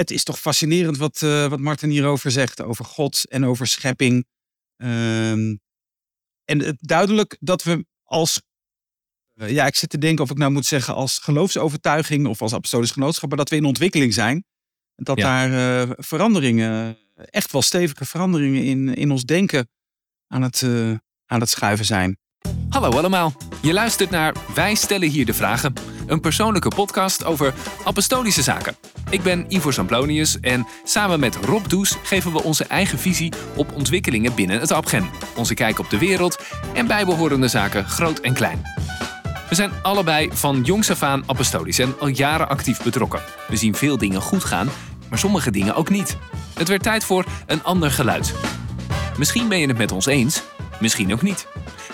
het 0.00 0.10
is 0.10 0.24
toch 0.24 0.38
fascinerend 0.38 0.96
wat, 0.96 1.20
uh, 1.20 1.46
wat 1.46 1.60
Martin 1.60 1.90
hierover 1.90 2.30
zegt. 2.30 2.62
Over 2.62 2.84
God 2.84 3.28
en 3.28 3.44
over 3.44 3.66
schepping. 3.66 4.26
Ehm, 4.76 5.56
en 6.44 6.58
het 6.58 6.76
duidelijk 6.80 7.36
dat 7.40 7.62
we 7.62 7.86
als. 8.04 8.42
Uh, 9.34 9.50
ja, 9.50 9.66
ik 9.66 9.74
zit 9.74 9.90
te 9.90 9.98
denken 9.98 10.24
of 10.24 10.30
ik 10.30 10.36
nou 10.36 10.52
moet 10.52 10.66
zeggen 10.66 10.94
als 10.94 11.18
geloofsovertuiging 11.18 12.26
of 12.26 12.42
als 12.42 12.54
apostolisch 12.54 12.90
genootschap, 12.90 13.28
maar 13.28 13.38
dat 13.38 13.48
we 13.48 13.56
in 13.56 13.64
ontwikkeling 13.64 14.14
zijn. 14.14 14.44
Dat 14.94 15.16
daar 15.16 15.50
uh, 15.50 15.90
veranderingen, 15.96 16.98
echt 17.14 17.52
wel 17.52 17.62
stevige 17.62 18.04
veranderingen 18.04 18.64
in, 18.64 18.94
in 18.94 19.10
ons 19.10 19.24
denken 19.24 19.68
aan 20.26 20.42
het, 20.42 20.62
aan 21.26 21.40
het 21.40 21.48
schuiven 21.48 21.84
zijn. 21.84 22.18
Hallo 22.70 22.90
allemaal, 22.90 23.32
je 23.62 23.72
luistert 23.72 24.10
naar 24.10 24.34
Wij 24.54 24.74
stellen 24.74 25.08
hier 25.08 25.26
de 25.26 25.34
vragen, 25.34 25.74
een 26.06 26.20
persoonlijke 26.20 26.68
podcast 26.68 27.24
over 27.24 27.54
apostolische 27.84 28.42
zaken. 28.42 28.76
Ik 29.10 29.22
ben 29.22 29.44
Ivo 29.48 29.70
Samplonius 29.70 30.40
en 30.40 30.66
samen 30.84 31.20
met 31.20 31.36
Rob 31.36 31.66
Does 31.66 31.96
geven 32.02 32.32
we 32.32 32.42
onze 32.42 32.64
eigen 32.64 32.98
visie 32.98 33.32
op 33.56 33.72
ontwikkelingen 33.72 34.34
binnen 34.34 34.60
het 34.60 34.72
Abgen, 34.72 35.10
onze 35.36 35.54
kijk 35.54 35.78
op 35.78 35.90
de 35.90 35.98
wereld 35.98 36.44
en 36.74 36.86
bijbehorende 36.86 37.48
zaken 37.48 37.84
groot 37.84 38.18
en 38.18 38.34
klein. 38.34 38.62
We 39.48 39.54
zijn 39.54 39.72
allebei 39.82 40.30
van 40.32 40.62
jongs 40.62 40.90
af 40.90 41.02
aan 41.02 41.22
apostolisch 41.26 41.78
en 41.78 41.94
al 41.98 42.08
jaren 42.08 42.48
actief 42.48 42.82
betrokken. 42.82 43.20
We 43.48 43.56
zien 43.56 43.74
veel 43.74 43.98
dingen 43.98 44.20
goed 44.20 44.44
gaan, 44.44 44.68
maar 45.08 45.18
sommige 45.18 45.50
dingen 45.50 45.74
ook 45.74 45.90
niet. 45.90 46.16
Het 46.54 46.68
werd 46.68 46.82
tijd 46.82 47.04
voor 47.04 47.24
een 47.46 47.62
ander 47.62 47.90
geluid. 47.90 48.34
Misschien 49.18 49.48
ben 49.48 49.58
je 49.58 49.66
het 49.66 49.78
met 49.78 49.92
ons 49.92 50.06
eens, 50.06 50.42
misschien 50.78 51.12
ook 51.12 51.22
niet. 51.22 51.46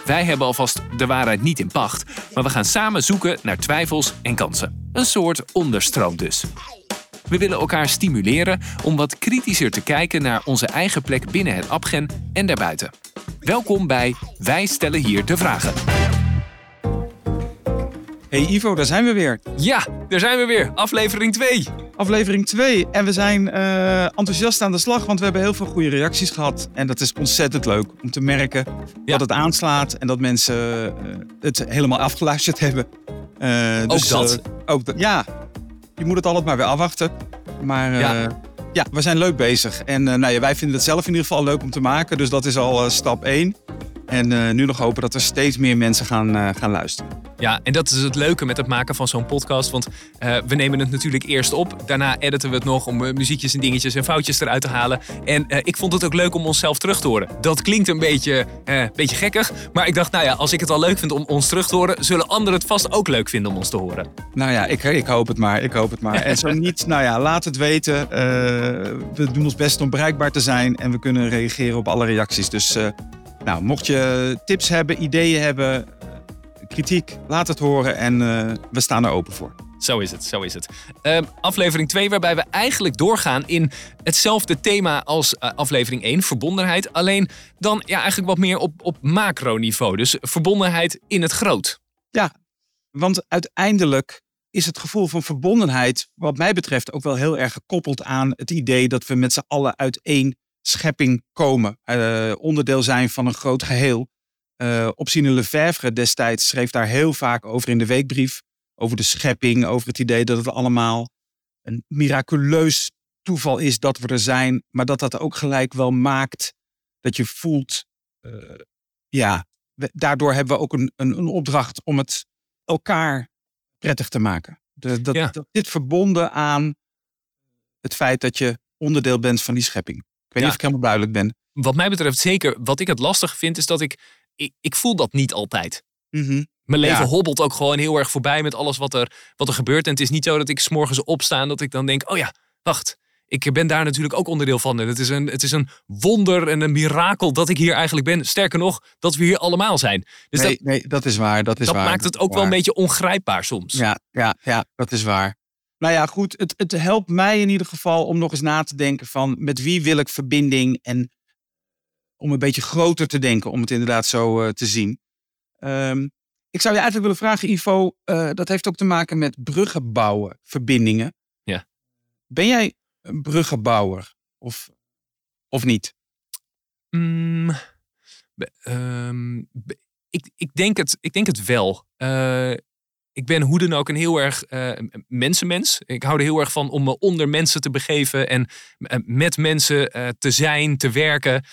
Wij 0.06 0.24
hebben 0.24 0.46
alvast 0.46 0.80
de 0.96 1.06
waarheid 1.06 1.42
niet 1.42 1.58
in 1.58 1.68
pacht, 1.68 2.04
maar 2.34 2.42
we 2.42 2.50
gaan 2.50 2.64
samen 2.64 3.02
zoeken 3.02 3.38
naar 3.42 3.56
twijfels 3.56 4.14
en 4.22 4.34
kansen. 4.34 4.90
Een 4.92 5.06
soort 5.06 5.52
onderstroom 5.52 6.16
dus. 6.16 6.44
We 7.28 7.38
willen 7.38 7.58
elkaar 7.58 7.88
stimuleren 7.88 8.60
om 8.84 8.96
wat 8.96 9.18
kritischer 9.18 9.70
te 9.70 9.82
kijken 9.82 10.22
naar 10.22 10.42
onze 10.44 10.66
eigen 10.66 11.02
plek 11.02 11.30
binnen 11.30 11.54
het 11.54 11.68
Abgen 11.68 12.08
en 12.32 12.46
daarbuiten. 12.46 12.90
Welkom 13.40 13.86
bij 13.86 14.14
Wij 14.38 14.66
stellen 14.66 15.04
hier 15.04 15.24
de 15.24 15.36
vragen. 15.36 15.72
Hey 18.28 18.46
Ivo, 18.46 18.74
daar 18.74 18.86
zijn 18.86 19.04
we 19.04 19.12
weer. 19.12 19.40
Ja, 19.56 19.86
daar 20.08 20.20
zijn 20.20 20.38
we 20.38 20.44
weer. 20.44 20.72
Aflevering 20.74 21.32
2. 21.32 21.85
Aflevering 21.96 22.46
2. 22.46 22.86
En 22.90 23.04
we 23.04 23.12
zijn 23.12 23.46
uh, 23.46 24.02
enthousiast 24.04 24.62
aan 24.62 24.72
de 24.72 24.78
slag, 24.78 25.04
want 25.06 25.18
we 25.18 25.24
hebben 25.24 25.42
heel 25.42 25.54
veel 25.54 25.66
goede 25.66 25.88
reacties 25.88 26.30
gehad. 26.30 26.68
En 26.72 26.86
dat 26.86 27.00
is 27.00 27.12
ontzettend 27.12 27.66
leuk 27.66 27.84
om 28.02 28.10
te 28.10 28.20
merken 28.20 28.64
dat 29.04 29.20
het 29.20 29.32
aanslaat 29.32 29.92
en 29.92 30.06
dat 30.06 30.20
mensen 30.20 30.56
uh, 30.56 30.92
het 31.40 31.64
helemaal 31.68 31.98
afgeluisterd 31.98 32.58
hebben. 32.58 32.86
Uh, 33.38 33.86
dus, 33.86 34.12
ook 34.14 34.28
dat. 34.28 34.40
ook 34.66 34.82
ja, 34.96 35.24
je 35.96 36.04
moet 36.04 36.16
het 36.16 36.26
altijd 36.26 36.44
maar 36.44 36.56
weer 36.56 36.66
afwachten. 36.66 37.10
Maar 37.62 37.92
ja. 37.92 38.28
ja 38.72 38.86
we 38.90 39.00
zijn 39.00 39.18
leuk 39.18 39.36
bezig. 39.36 39.82
En 39.84 40.02
nou 40.02 40.28
ja, 40.28 40.40
wij 40.40 40.54
vinden 40.54 40.76
het 40.76 40.84
zelf 40.84 41.00
in 41.00 41.12
ieder 41.12 41.26
geval 41.26 41.44
leuk 41.44 41.62
om 41.62 41.70
te 41.70 41.80
maken. 41.80 42.18
Dus 42.18 42.30
dat 42.30 42.44
is 42.44 42.56
al 42.56 42.90
stap 42.90 43.24
1. 43.24 43.56
En 44.06 44.54
nu 44.56 44.64
nog 44.64 44.78
hopen 44.78 45.02
dat 45.02 45.14
er 45.14 45.20
steeds 45.20 45.56
meer 45.56 45.76
mensen 45.76 46.06
gaan, 46.06 46.54
gaan 46.54 46.70
luisteren. 46.70 47.26
Ja, 47.38 47.60
en 47.62 47.72
dat 47.72 47.90
is 47.90 48.02
het 48.02 48.14
leuke 48.14 48.44
met 48.44 48.56
het 48.56 48.66
maken 48.66 48.94
van 48.94 49.08
zo'n 49.08 49.26
podcast. 49.26 49.70
Want 49.70 49.86
uh, 49.86 50.36
we 50.46 50.54
nemen 50.54 50.78
het 50.78 50.90
natuurlijk 50.90 51.24
eerst 51.24 51.52
op. 51.52 51.82
Daarna 51.86 52.18
editen 52.18 52.48
we 52.50 52.54
het 52.54 52.64
nog 52.64 52.86
om 52.86 52.96
muziekjes 52.96 53.54
en 53.54 53.60
dingetjes 53.60 53.94
en 53.94 54.04
foutjes 54.04 54.40
eruit 54.40 54.62
te 54.62 54.68
halen. 54.68 55.00
En 55.24 55.44
ik 55.48 55.76
vond 55.76 55.92
het 55.92 56.04
ook 56.04 56.14
leuk 56.14 56.34
om 56.34 56.46
onszelf 56.46 56.78
terug 56.78 57.00
te 57.00 57.08
horen. 57.08 57.28
Dat 57.40 57.62
klinkt 57.62 57.88
een 57.88 57.98
beetje, 57.98 58.46
beetje 58.94 59.16
gekkig. 59.16 59.52
Maar 59.72 59.86
ik 59.86 59.94
dacht, 59.94 60.12
nou 60.12 60.24
ja, 60.24 60.32
als 60.32 60.52
ik 60.52 60.60
het 60.60 60.70
al 60.70 60.80
leuk 60.80 60.98
vind 60.98 61.12
om 61.12 61.24
ons 61.26 61.48
terug 61.48 61.66
te 61.66 61.76
horen... 61.76 62.04
zullen 62.04 62.26
anderen 62.26 62.58
het 62.58 62.68
vast 62.68 62.92
ook 62.92 63.08
leuk 63.08 63.28
vinden 63.28 63.50
om 63.50 63.56
ons 63.56 63.68
te 63.68 63.76
horen. 63.76 64.06
Nou 64.34 64.52
ja, 64.52 64.66
ik, 64.66 64.82
ik 64.82 65.06
hoop 65.06 65.26
het 65.26 65.38
maar. 65.38 65.62
Ik 65.62 65.72
hoop 65.72 65.90
het 65.90 66.00
maar. 66.00 66.22
en 66.22 66.36
zo 66.36 66.52
niet, 66.66 66.86
nou 66.86 67.02
ja, 67.02 67.20
laat 67.20 67.44
het 67.44 67.56
weten. 67.56 68.08
we 69.14 69.28
doen 69.32 69.44
ons 69.44 69.54
best 69.54 69.80
om 69.80 69.90
bereikbaar 69.90 70.30
te 70.30 70.40
zijn. 70.40 70.76
En 70.76 70.90
we 70.90 70.98
kunnen 70.98 71.28
reageren 71.28 71.78
op 71.78 71.88
alle 71.88 72.06
reacties. 72.06 72.48
Dus 72.48 72.76
nou, 73.46 73.62
mocht 73.62 73.86
je 73.86 74.38
tips 74.44 74.68
hebben, 74.68 75.02
ideeën 75.02 75.42
hebben 75.42 75.88
kritiek, 76.68 77.16
laat 77.28 77.48
het 77.48 77.58
horen 77.58 77.96
en 77.96 78.20
uh, 78.20 78.52
we 78.70 78.80
staan 78.80 79.04
er 79.04 79.10
open 79.10 79.32
voor. 79.32 79.54
Zo 79.78 79.98
is 79.98 80.10
het, 80.10 80.24
zo 80.24 80.42
is 80.42 80.54
het. 80.54 80.68
Uh, 81.02 81.18
aflevering 81.40 81.88
2, 81.88 82.08
waarbij 82.08 82.36
we 82.36 82.44
eigenlijk 82.50 82.96
doorgaan 82.96 83.46
in 83.46 83.70
hetzelfde 84.02 84.60
thema 84.60 85.02
als 85.02 85.34
uh, 85.40 85.50
aflevering 85.54 86.02
1, 86.02 86.22
verbondenheid. 86.22 86.92
Alleen 86.92 87.28
dan 87.58 87.82
ja, 87.84 87.98
eigenlijk 87.98 88.28
wat 88.28 88.38
meer 88.38 88.58
op, 88.58 88.72
op 88.82 88.96
macroniveau. 89.00 89.96
Dus 89.96 90.16
verbondenheid 90.20 91.00
in 91.06 91.22
het 91.22 91.32
groot. 91.32 91.80
Ja, 92.10 92.34
want 92.90 93.24
uiteindelijk 93.28 94.22
is 94.50 94.66
het 94.66 94.78
gevoel 94.78 95.06
van 95.06 95.22
verbondenheid, 95.22 96.08
wat 96.14 96.36
mij 96.36 96.52
betreft, 96.52 96.92
ook 96.92 97.02
wel 97.02 97.16
heel 97.16 97.38
erg 97.38 97.52
gekoppeld 97.52 98.02
aan 98.02 98.32
het 98.34 98.50
idee 98.50 98.88
dat 98.88 99.06
we 99.06 99.14
met 99.14 99.32
z'n 99.32 99.44
allen 99.46 99.78
uit 99.78 100.00
één 100.02 100.36
schepping 100.68 101.22
komen. 101.32 101.78
Uh, 101.84 102.32
onderdeel 102.38 102.82
zijn 102.82 103.10
van 103.10 103.26
een 103.26 103.34
groot 103.34 103.62
geheel. 103.62 104.08
Uh, 104.62 104.88
Opsine 104.94 105.30
Lefebvre 105.30 105.92
destijds 105.92 106.48
schreef 106.48 106.70
daar 106.70 106.86
heel 106.86 107.12
vaak 107.12 107.44
over 107.44 107.68
in 107.68 107.78
de 107.78 107.86
weekbrief. 107.86 108.42
Over 108.74 108.96
de 108.96 109.02
schepping, 109.02 109.64
over 109.64 109.88
het 109.88 109.98
idee 109.98 110.24
dat 110.24 110.36
het 110.36 110.48
allemaal 110.48 111.08
een 111.62 111.84
miraculeus 111.88 112.90
toeval 113.22 113.58
is 113.58 113.78
dat 113.78 113.98
we 113.98 114.06
er 114.06 114.18
zijn. 114.18 114.62
Maar 114.70 114.84
dat 114.84 114.98
dat 114.98 115.18
ook 115.18 115.36
gelijk 115.36 115.72
wel 115.72 115.90
maakt 115.90 116.54
dat 117.00 117.16
je 117.16 117.24
voelt, 117.24 117.84
uh, 118.20 118.54
ja, 119.08 119.46
daardoor 119.74 120.32
hebben 120.32 120.56
we 120.56 120.62
ook 120.62 120.72
een, 120.72 120.92
een, 120.96 121.18
een, 121.18 121.26
opdracht 121.26 121.84
om 121.84 121.98
het 121.98 122.26
elkaar 122.64 123.28
prettig 123.78 124.08
te 124.08 124.18
maken. 124.18 124.60
De, 124.72 125.00
dat, 125.00 125.14
ja. 125.14 125.28
dat, 125.28 125.46
dit 125.50 125.68
verbonden 125.68 126.32
aan 126.32 126.74
het 127.80 127.94
feit 127.94 128.20
dat 128.20 128.38
je 128.38 128.58
onderdeel 128.76 129.18
bent 129.18 129.42
van 129.42 129.54
die 129.54 129.62
schepping. 129.62 130.04
Weet 130.36 130.44
niet 130.44 130.52
of 130.52 130.54
ik 130.54 130.60
helemaal 130.60 130.82
duidelijk 130.82 131.12
ben. 131.12 131.36
Wat 131.52 131.74
mij 131.74 131.88
betreft 131.88 132.18
zeker. 132.18 132.56
Wat 132.60 132.80
ik 132.80 132.86
het 132.86 132.98
lastig 132.98 133.36
vind 133.36 133.58
is 133.58 133.66
dat 133.66 133.80
ik 133.80 133.98
ik, 134.36 134.52
ik 134.60 134.74
voel 134.74 134.96
dat 134.96 135.12
niet 135.12 135.32
altijd. 135.32 135.82
Mhm. 136.10 136.44
Mijn 136.64 136.80
leven 136.80 137.06
hobbelt 137.06 137.40
ook 137.40 137.52
gewoon 137.52 137.78
heel 137.78 137.96
erg 137.96 138.10
voorbij 138.10 138.42
met 138.42 138.54
alles 138.54 138.76
wat 138.76 138.94
er, 138.94 139.12
wat 139.36 139.48
er 139.48 139.54
gebeurt. 139.54 139.84
En 139.84 139.92
het 139.92 140.00
is 140.00 140.10
niet 140.10 140.24
zo 140.24 140.38
dat 140.38 140.48
ik 140.48 140.58
s'morgens 140.58 141.04
opsta 141.04 141.40
en 141.40 141.48
dat 141.48 141.60
ik 141.60 141.70
dan 141.70 141.86
denk: 141.86 142.10
oh 142.10 142.16
ja, 142.16 142.34
wacht. 142.62 142.96
Ik 143.28 143.52
ben 143.52 143.66
daar 143.66 143.84
natuurlijk 143.84 144.14
ook 144.14 144.28
onderdeel 144.28 144.58
van. 144.58 144.80
En 144.80 144.88
het 144.88 144.98
is, 144.98 145.08
een, 145.08 145.26
het 145.26 145.42
is 145.42 145.52
een 145.52 145.68
wonder 145.86 146.48
en 146.48 146.60
een 146.60 146.72
mirakel 146.72 147.32
dat 147.32 147.48
ik 147.48 147.58
hier 147.58 147.72
eigenlijk 147.72 148.06
ben. 148.06 148.24
Sterker 148.24 148.58
nog, 148.58 148.82
dat 148.98 149.14
we 149.14 149.24
hier 149.24 149.38
allemaal 149.38 149.78
zijn. 149.78 150.06
Dus 150.28 150.40
nee, 150.40 150.50
dat, 150.50 150.60
nee, 150.60 150.88
dat 150.88 151.04
is 151.04 151.16
waar. 151.16 151.44
Dat, 151.44 151.60
is 151.60 151.66
dat 151.66 151.74
waar, 151.74 151.84
maakt 151.84 152.04
het 152.04 152.18
ook 152.18 152.34
wel 152.34 152.42
een 152.42 152.48
beetje 152.48 152.74
ongrijpbaar 152.74 153.44
soms. 153.44 153.74
Ja, 153.74 153.98
ja, 154.10 154.36
ja, 154.42 154.64
dat 154.74 154.92
is 154.92 155.02
waar. 155.02 155.36
Nou 155.78 155.92
ja, 155.92 156.06
goed. 156.06 156.34
Het, 156.38 156.54
het 156.56 156.72
helpt 156.72 157.08
mij 157.08 157.40
in 157.40 157.48
ieder 157.48 157.66
geval 157.66 158.06
om 158.06 158.18
nog 158.18 158.30
eens 158.30 158.40
na 158.40 158.62
te 158.62 158.74
denken 158.74 159.06
van 159.06 159.36
met 159.38 159.62
wie 159.62 159.82
wil 159.82 159.96
ik 159.96 160.08
verbinding 160.08 160.78
en 160.82 161.10
om 162.16 162.32
een 162.32 162.38
beetje 162.38 162.62
groter 162.62 163.06
te 163.06 163.18
denken, 163.18 163.50
om 163.50 163.60
het 163.60 163.70
inderdaad 163.70 164.06
zo 164.06 164.44
uh, 164.44 164.48
te 164.48 164.66
zien. 164.66 165.00
Um, 165.58 166.10
ik 166.50 166.60
zou 166.60 166.74
je 166.74 166.80
eigenlijk 166.80 167.00
willen 167.00 167.16
vragen, 167.16 167.50
Ivo, 167.50 167.96
uh, 168.04 168.30
dat 168.32 168.48
heeft 168.48 168.68
ook 168.68 168.74
te 168.74 168.84
maken 168.84 169.18
met 169.18 169.44
bruggen 169.44 169.92
bouwen, 169.92 170.38
verbindingen. 170.42 171.14
Ja. 171.42 171.66
Ben 172.26 172.46
jij 172.46 172.74
een 173.00 173.22
bruggenbouwer 173.22 174.14
of, 174.38 174.70
of 175.48 175.64
niet? 175.64 175.94
Mm, 176.90 177.50
um, 178.64 179.48
ik, 180.10 180.30
ik, 180.36 180.54
denk 180.54 180.76
het, 180.76 180.96
ik 181.00 181.12
denk 181.12 181.26
het 181.26 181.44
wel. 181.44 181.86
Uh, 181.96 182.54
ik 183.16 183.26
ben 183.26 183.42
hoe 183.42 183.58
dan 183.58 183.72
ook 183.72 183.88
een 183.88 183.96
heel 183.96 184.20
erg 184.20 184.42
uh, 184.48 184.70
mensenmens. 185.08 185.80
Ik 185.84 186.02
hou 186.02 186.18
er 186.18 186.24
heel 186.24 186.40
erg 186.40 186.52
van 186.52 186.70
om 186.70 186.84
me 186.84 186.98
onder 186.98 187.28
mensen 187.28 187.60
te 187.60 187.70
begeven 187.70 188.28
en 188.28 188.48
met 189.04 189.36
mensen 189.36 189.96
uh, 189.96 190.08
te 190.18 190.30
zijn, 190.30 190.76
te 190.76 190.90
werken. 190.90 191.44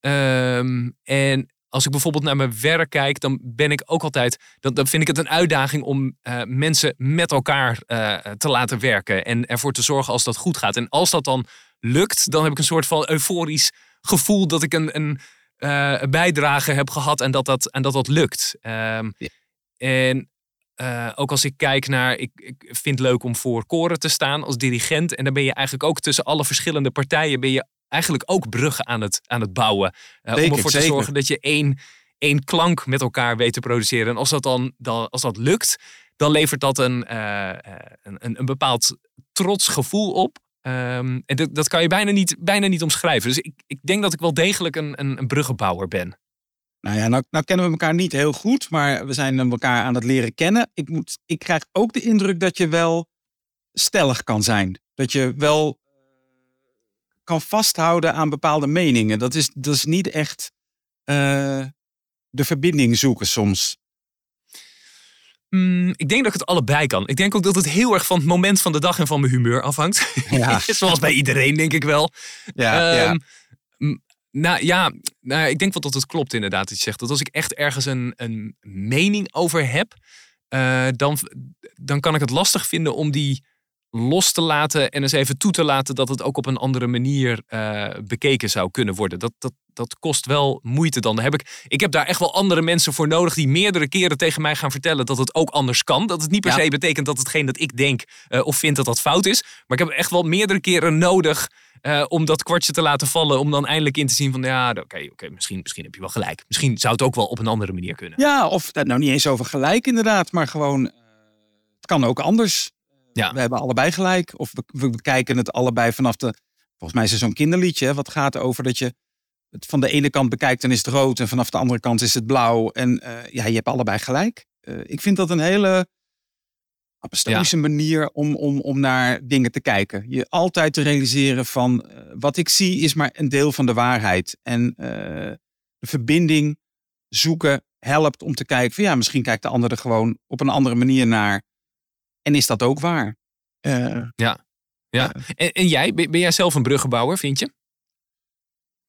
Um, 0.00 0.96
en 1.02 1.52
als 1.68 1.84
ik 1.84 1.90
bijvoorbeeld 1.90 2.24
naar 2.24 2.36
mijn 2.36 2.60
werk 2.60 2.90
kijk, 2.90 3.20
dan 3.20 3.40
ben 3.42 3.70
ik 3.70 3.82
ook 3.84 4.02
altijd. 4.02 4.36
Dan, 4.60 4.74
dan 4.74 4.86
vind 4.86 5.02
ik 5.02 5.08
het 5.08 5.18
een 5.18 5.28
uitdaging 5.28 5.82
om 5.82 6.16
mensen 6.44 6.94
met 6.96 7.32
elkaar 7.32 7.78
te 8.36 8.48
laten 8.48 8.78
werken. 8.78 9.24
En 9.24 9.46
ervoor 9.46 9.72
te 9.72 9.82
zorgen 9.82 10.12
als 10.12 10.24
dat 10.24 10.36
goed 10.36 10.56
gaat. 10.56 10.76
En 10.76 10.88
als 10.88 11.10
dat 11.10 11.24
dan 11.24 11.46
lukt, 11.80 12.30
dan 12.30 12.42
heb 12.42 12.52
ik 12.52 12.58
een 12.58 12.64
soort 12.64 12.86
van 12.86 13.08
euforisch 13.10 13.72
gevoel 14.00 14.46
dat 14.46 14.62
ik 14.62 14.74
een, 14.74 14.96
een 14.96 15.20
bijdrage 16.10 16.72
heb 16.72 16.90
gehad 16.90 17.20
en 17.20 17.30
dat 17.30 17.44
dat, 17.44 17.70
en 17.70 17.82
dat, 17.82 17.92
dat 17.92 18.08
lukt. 18.08 18.56
Um, 18.62 19.14
ja. 19.16 19.28
En 19.76 20.30
ook 21.14 21.30
als 21.30 21.44
ik 21.44 21.56
kijk 21.56 21.88
naar, 21.88 22.16
ik, 22.16 22.30
ik, 22.34 22.64
vind 22.66 22.98
het 22.98 23.08
leuk 23.08 23.22
om 23.22 23.36
voor 23.36 23.66
koren 23.66 23.98
te 23.98 24.08
staan 24.08 24.44
als 24.44 24.56
dirigent. 24.56 25.14
En 25.14 25.24
dan 25.24 25.32
ben 25.32 25.42
je 25.42 25.54
eigenlijk 25.54 25.88
ook 25.88 26.00
tussen 26.00 26.24
alle 26.24 26.44
verschillende 26.44 26.90
partijen 26.90 27.40
ben 27.40 27.50
je 27.50 27.66
eigenlijk 27.92 28.22
ook 28.26 28.48
bruggen 28.48 28.86
aan 28.86 29.00
het, 29.00 29.20
aan 29.26 29.40
het 29.40 29.52
bouwen. 29.52 29.94
Uh, 30.22 30.34
om 30.34 30.40
ervoor 30.40 30.70
te 30.70 30.80
zorgen 30.80 31.14
dat 31.14 31.26
je 31.26 31.38
één, 31.38 31.78
één 32.18 32.44
klank 32.44 32.86
met 32.86 33.00
elkaar 33.00 33.36
weet 33.36 33.52
te 33.52 33.60
produceren. 33.60 34.08
En 34.08 34.16
als 34.16 34.30
dat 34.30 34.42
dan, 34.42 34.72
dan 34.76 35.08
als 35.08 35.22
dat 35.22 35.36
lukt, 35.36 35.76
dan 36.16 36.30
levert 36.30 36.60
dat 36.60 36.78
een, 36.78 37.06
uh, 37.10 37.52
een, 38.02 38.38
een, 38.38 38.44
bepaald 38.44 38.96
trots 39.32 39.68
gevoel 39.68 40.12
op. 40.12 40.38
Um, 40.62 41.22
en 41.26 41.36
dat, 41.36 41.54
dat 41.54 41.68
kan 41.68 41.82
je 41.82 41.88
bijna 41.88 42.10
niet, 42.10 42.36
bijna 42.38 42.66
niet 42.66 42.82
omschrijven. 42.82 43.28
Dus 43.28 43.38
ik, 43.38 43.62
ik 43.66 43.78
denk 43.82 44.02
dat 44.02 44.12
ik 44.12 44.20
wel 44.20 44.34
degelijk 44.34 44.76
een, 44.76 45.00
een, 45.00 45.18
een 45.18 45.26
bruggenbouwer 45.26 45.88
ben. 45.88 46.18
Nou 46.82 46.96
ja, 46.96 47.08
nou, 47.08 47.22
nou, 47.30 47.44
kennen 47.44 47.66
we 47.66 47.72
elkaar 47.72 47.94
niet 47.94 48.12
heel 48.12 48.32
goed, 48.32 48.70
maar 48.70 49.06
we 49.06 49.12
zijn 49.12 49.38
elkaar 49.38 49.84
aan 49.84 49.94
het 49.94 50.04
leren 50.04 50.34
kennen. 50.34 50.70
Ik, 50.74 50.88
moet, 50.88 51.18
ik 51.26 51.38
krijg 51.38 51.64
ook 51.72 51.92
de 51.92 52.00
indruk 52.00 52.40
dat 52.40 52.56
je 52.56 52.68
wel 52.68 53.08
stellig 53.72 54.22
kan 54.22 54.42
zijn. 54.42 54.80
Dat 54.94 55.12
je 55.12 55.34
wel 55.36 55.80
kan 57.24 57.40
vasthouden 57.40 58.14
aan 58.14 58.30
bepaalde 58.30 58.66
meningen. 58.66 59.18
Dat 59.18 59.34
is, 59.34 59.50
dat 59.54 59.74
is 59.74 59.84
niet 59.84 60.10
echt 60.10 60.52
uh, 61.04 61.66
de 62.30 62.44
verbinding 62.44 62.98
zoeken 62.98 63.26
soms. 63.26 63.76
Mm, 65.48 65.88
ik 65.96 66.08
denk 66.08 66.24
dat 66.24 66.34
ik 66.34 66.40
het 66.40 66.48
allebei 66.48 66.86
kan. 66.86 67.06
Ik 67.06 67.16
denk 67.16 67.34
ook 67.34 67.42
dat 67.42 67.54
het 67.54 67.68
heel 67.68 67.94
erg 67.94 68.06
van 68.06 68.16
het 68.16 68.26
moment 68.26 68.60
van 68.60 68.72
de 68.72 68.80
dag 68.80 68.98
en 68.98 69.06
van 69.06 69.20
mijn 69.20 69.32
humeur 69.32 69.62
afhangt. 69.62 70.12
Ja. 70.30 70.58
Zoals 70.66 70.98
bij 70.98 71.12
iedereen, 71.12 71.54
denk 71.54 71.72
ik 71.72 71.84
wel. 71.84 72.12
Ja, 72.54 72.94
ja. 72.94 73.18
Nou 74.32 74.64
ja, 74.64 74.92
nou, 75.20 75.48
ik 75.48 75.58
denk 75.58 75.72
wel 75.72 75.82
dat 75.82 75.94
het 75.94 76.06
klopt 76.06 76.34
inderdaad. 76.34 76.68
Dat 76.68 76.78
je 76.78 76.84
zegt 76.84 76.98
dat 76.98 77.10
als 77.10 77.20
ik 77.20 77.28
echt 77.28 77.54
ergens 77.54 77.84
een, 77.84 78.12
een 78.16 78.56
mening 78.60 79.34
over 79.34 79.70
heb, 79.70 79.94
uh, 80.54 80.86
dan, 80.96 81.18
dan 81.74 82.00
kan 82.00 82.14
ik 82.14 82.20
het 82.20 82.30
lastig 82.30 82.66
vinden 82.66 82.94
om 82.94 83.10
die 83.10 83.44
los 83.90 84.32
te 84.32 84.40
laten 84.40 84.90
en 84.90 85.02
eens 85.02 85.12
even 85.12 85.38
toe 85.38 85.50
te 85.50 85.64
laten 85.64 85.94
dat 85.94 86.08
het 86.08 86.22
ook 86.22 86.36
op 86.36 86.46
een 86.46 86.56
andere 86.56 86.86
manier 86.86 87.42
uh, 87.48 87.88
bekeken 88.04 88.50
zou 88.50 88.70
kunnen 88.70 88.94
worden. 88.94 89.18
Dat, 89.18 89.32
dat, 89.38 89.52
dat 89.72 89.98
kost 89.98 90.26
wel 90.26 90.60
moeite 90.62 91.00
dan. 91.00 91.20
heb 91.20 91.34
ik, 91.34 91.64
ik 91.68 91.80
heb 91.80 91.90
daar 91.90 92.06
echt 92.06 92.18
wel 92.18 92.34
andere 92.34 92.62
mensen 92.62 92.92
voor 92.92 93.08
nodig 93.08 93.34
die 93.34 93.48
meerdere 93.48 93.88
keren 93.88 94.16
tegen 94.16 94.42
mij 94.42 94.56
gaan 94.56 94.70
vertellen 94.70 95.06
dat 95.06 95.18
het 95.18 95.34
ook 95.34 95.50
anders 95.50 95.84
kan. 95.84 96.06
Dat 96.06 96.22
het 96.22 96.30
niet 96.30 96.40
per 96.40 96.52
se 96.52 96.68
betekent 96.68 97.06
dat 97.06 97.18
hetgeen 97.18 97.46
dat 97.46 97.60
ik 97.60 97.76
denk 97.76 98.04
uh, 98.28 98.46
of 98.46 98.56
vind 98.56 98.76
dat 98.76 98.84
dat 98.84 99.00
fout 99.00 99.26
is. 99.26 99.42
Maar 99.66 99.78
ik 99.78 99.86
heb 99.86 99.96
echt 99.96 100.10
wel 100.10 100.22
meerdere 100.22 100.60
keren 100.60 100.98
nodig 100.98 101.48
uh, 101.82 102.04
om 102.08 102.24
dat 102.24 102.42
kwartje 102.42 102.72
te 102.72 102.82
laten 102.82 103.06
vallen. 103.06 103.38
Om 103.38 103.50
dan 103.50 103.66
eindelijk 103.66 103.96
in 103.96 104.06
te 104.06 104.14
zien 104.14 104.32
van 104.32 104.42
ja, 104.42 104.70
oké, 104.70 105.08
oké, 105.12 105.28
misschien, 105.30 105.60
misschien 105.62 105.84
heb 105.84 105.94
je 105.94 106.00
wel 106.00 106.08
gelijk. 106.08 106.44
Misschien 106.48 106.78
zou 106.78 106.92
het 106.92 107.02
ook 107.02 107.14
wel 107.14 107.26
op 107.26 107.38
een 107.38 107.46
andere 107.46 107.72
manier 107.72 107.94
kunnen. 107.94 108.20
Ja, 108.20 108.48
of 108.48 108.72
nou 108.72 108.98
niet 108.98 109.10
eens 109.10 109.26
over 109.26 109.44
gelijk 109.44 109.86
inderdaad, 109.86 110.32
maar 110.32 110.48
gewoon 110.48 110.82
het 111.76 111.86
kan 111.86 112.04
ook 112.04 112.20
anders. 112.20 112.70
Ja. 113.12 113.32
We 113.32 113.40
hebben 113.40 113.58
allebei 113.58 113.92
gelijk. 113.92 114.32
Of 114.36 114.50
we, 114.52 114.62
we 114.66 114.90
bekijken 114.90 115.36
het 115.36 115.52
allebei 115.52 115.92
vanaf 115.92 116.16
de. 116.16 116.34
Volgens 116.78 116.92
mij 116.92 117.04
is 117.04 117.12
er 117.12 117.18
zo'n 117.18 117.32
kinderliedje. 117.32 117.94
wat 117.94 118.10
gaat 118.10 118.36
over 118.36 118.62
dat 118.64 118.78
je 118.78 118.94
het 119.50 119.66
van 119.66 119.80
de 119.80 119.90
ene 119.90 120.10
kant 120.10 120.28
bekijkt 120.28 120.64
en 120.64 120.70
is 120.70 120.78
het 120.78 120.86
rood. 120.86 121.20
En 121.20 121.28
vanaf 121.28 121.50
de 121.50 121.58
andere 121.58 121.80
kant 121.80 122.00
is 122.00 122.14
het 122.14 122.26
blauw. 122.26 122.70
En 122.70 123.02
uh, 123.04 123.26
ja, 123.30 123.46
je 123.46 123.54
hebt 123.54 123.68
allebei 123.68 123.98
gelijk. 123.98 124.46
Uh, 124.60 124.80
ik 124.82 125.00
vind 125.00 125.16
dat 125.16 125.30
een 125.30 125.40
hele 125.40 125.86
apostolische 127.04 127.56
ja. 127.56 127.62
manier 127.62 128.10
om, 128.10 128.36
om, 128.36 128.60
om 128.60 128.80
naar 128.80 129.20
dingen 129.26 129.52
te 129.52 129.60
kijken. 129.60 130.04
Je 130.08 130.26
altijd 130.28 130.72
te 130.72 130.82
realiseren 130.82 131.46
van 131.46 131.84
uh, 131.86 131.98
wat 132.18 132.36
ik 132.36 132.48
zie 132.48 132.80
is 132.80 132.94
maar 132.94 133.10
een 133.12 133.28
deel 133.28 133.52
van 133.52 133.66
de 133.66 133.74
waarheid. 133.74 134.38
En 134.42 134.74
de 134.76 135.38
verbinding 135.86 136.58
zoeken 137.08 137.64
helpt 137.78 138.22
om 138.22 138.34
te 138.34 138.44
kijken 138.44 138.74
van 138.74 138.84
ja, 138.84 138.94
misschien 138.94 139.22
kijkt 139.22 139.42
de 139.42 139.48
ander 139.48 139.70
er 139.70 139.76
gewoon 139.76 140.18
op 140.26 140.40
een 140.40 140.48
andere 140.48 140.74
manier 140.74 141.06
naar. 141.06 141.42
En 142.22 142.34
is 142.34 142.46
dat 142.46 142.62
ook 142.62 142.80
waar? 142.80 143.16
Uh, 143.66 144.08
ja. 144.14 144.46
ja. 144.88 145.12
En, 145.34 145.52
en, 145.52 145.66
jij, 145.66 145.94
ben, 145.94 146.10
jij 146.10 146.30
zelf 146.30 146.54
een 146.54 146.62
bruggenbouwer, 146.62 147.18
vind 147.18 147.38
je? 147.38 147.52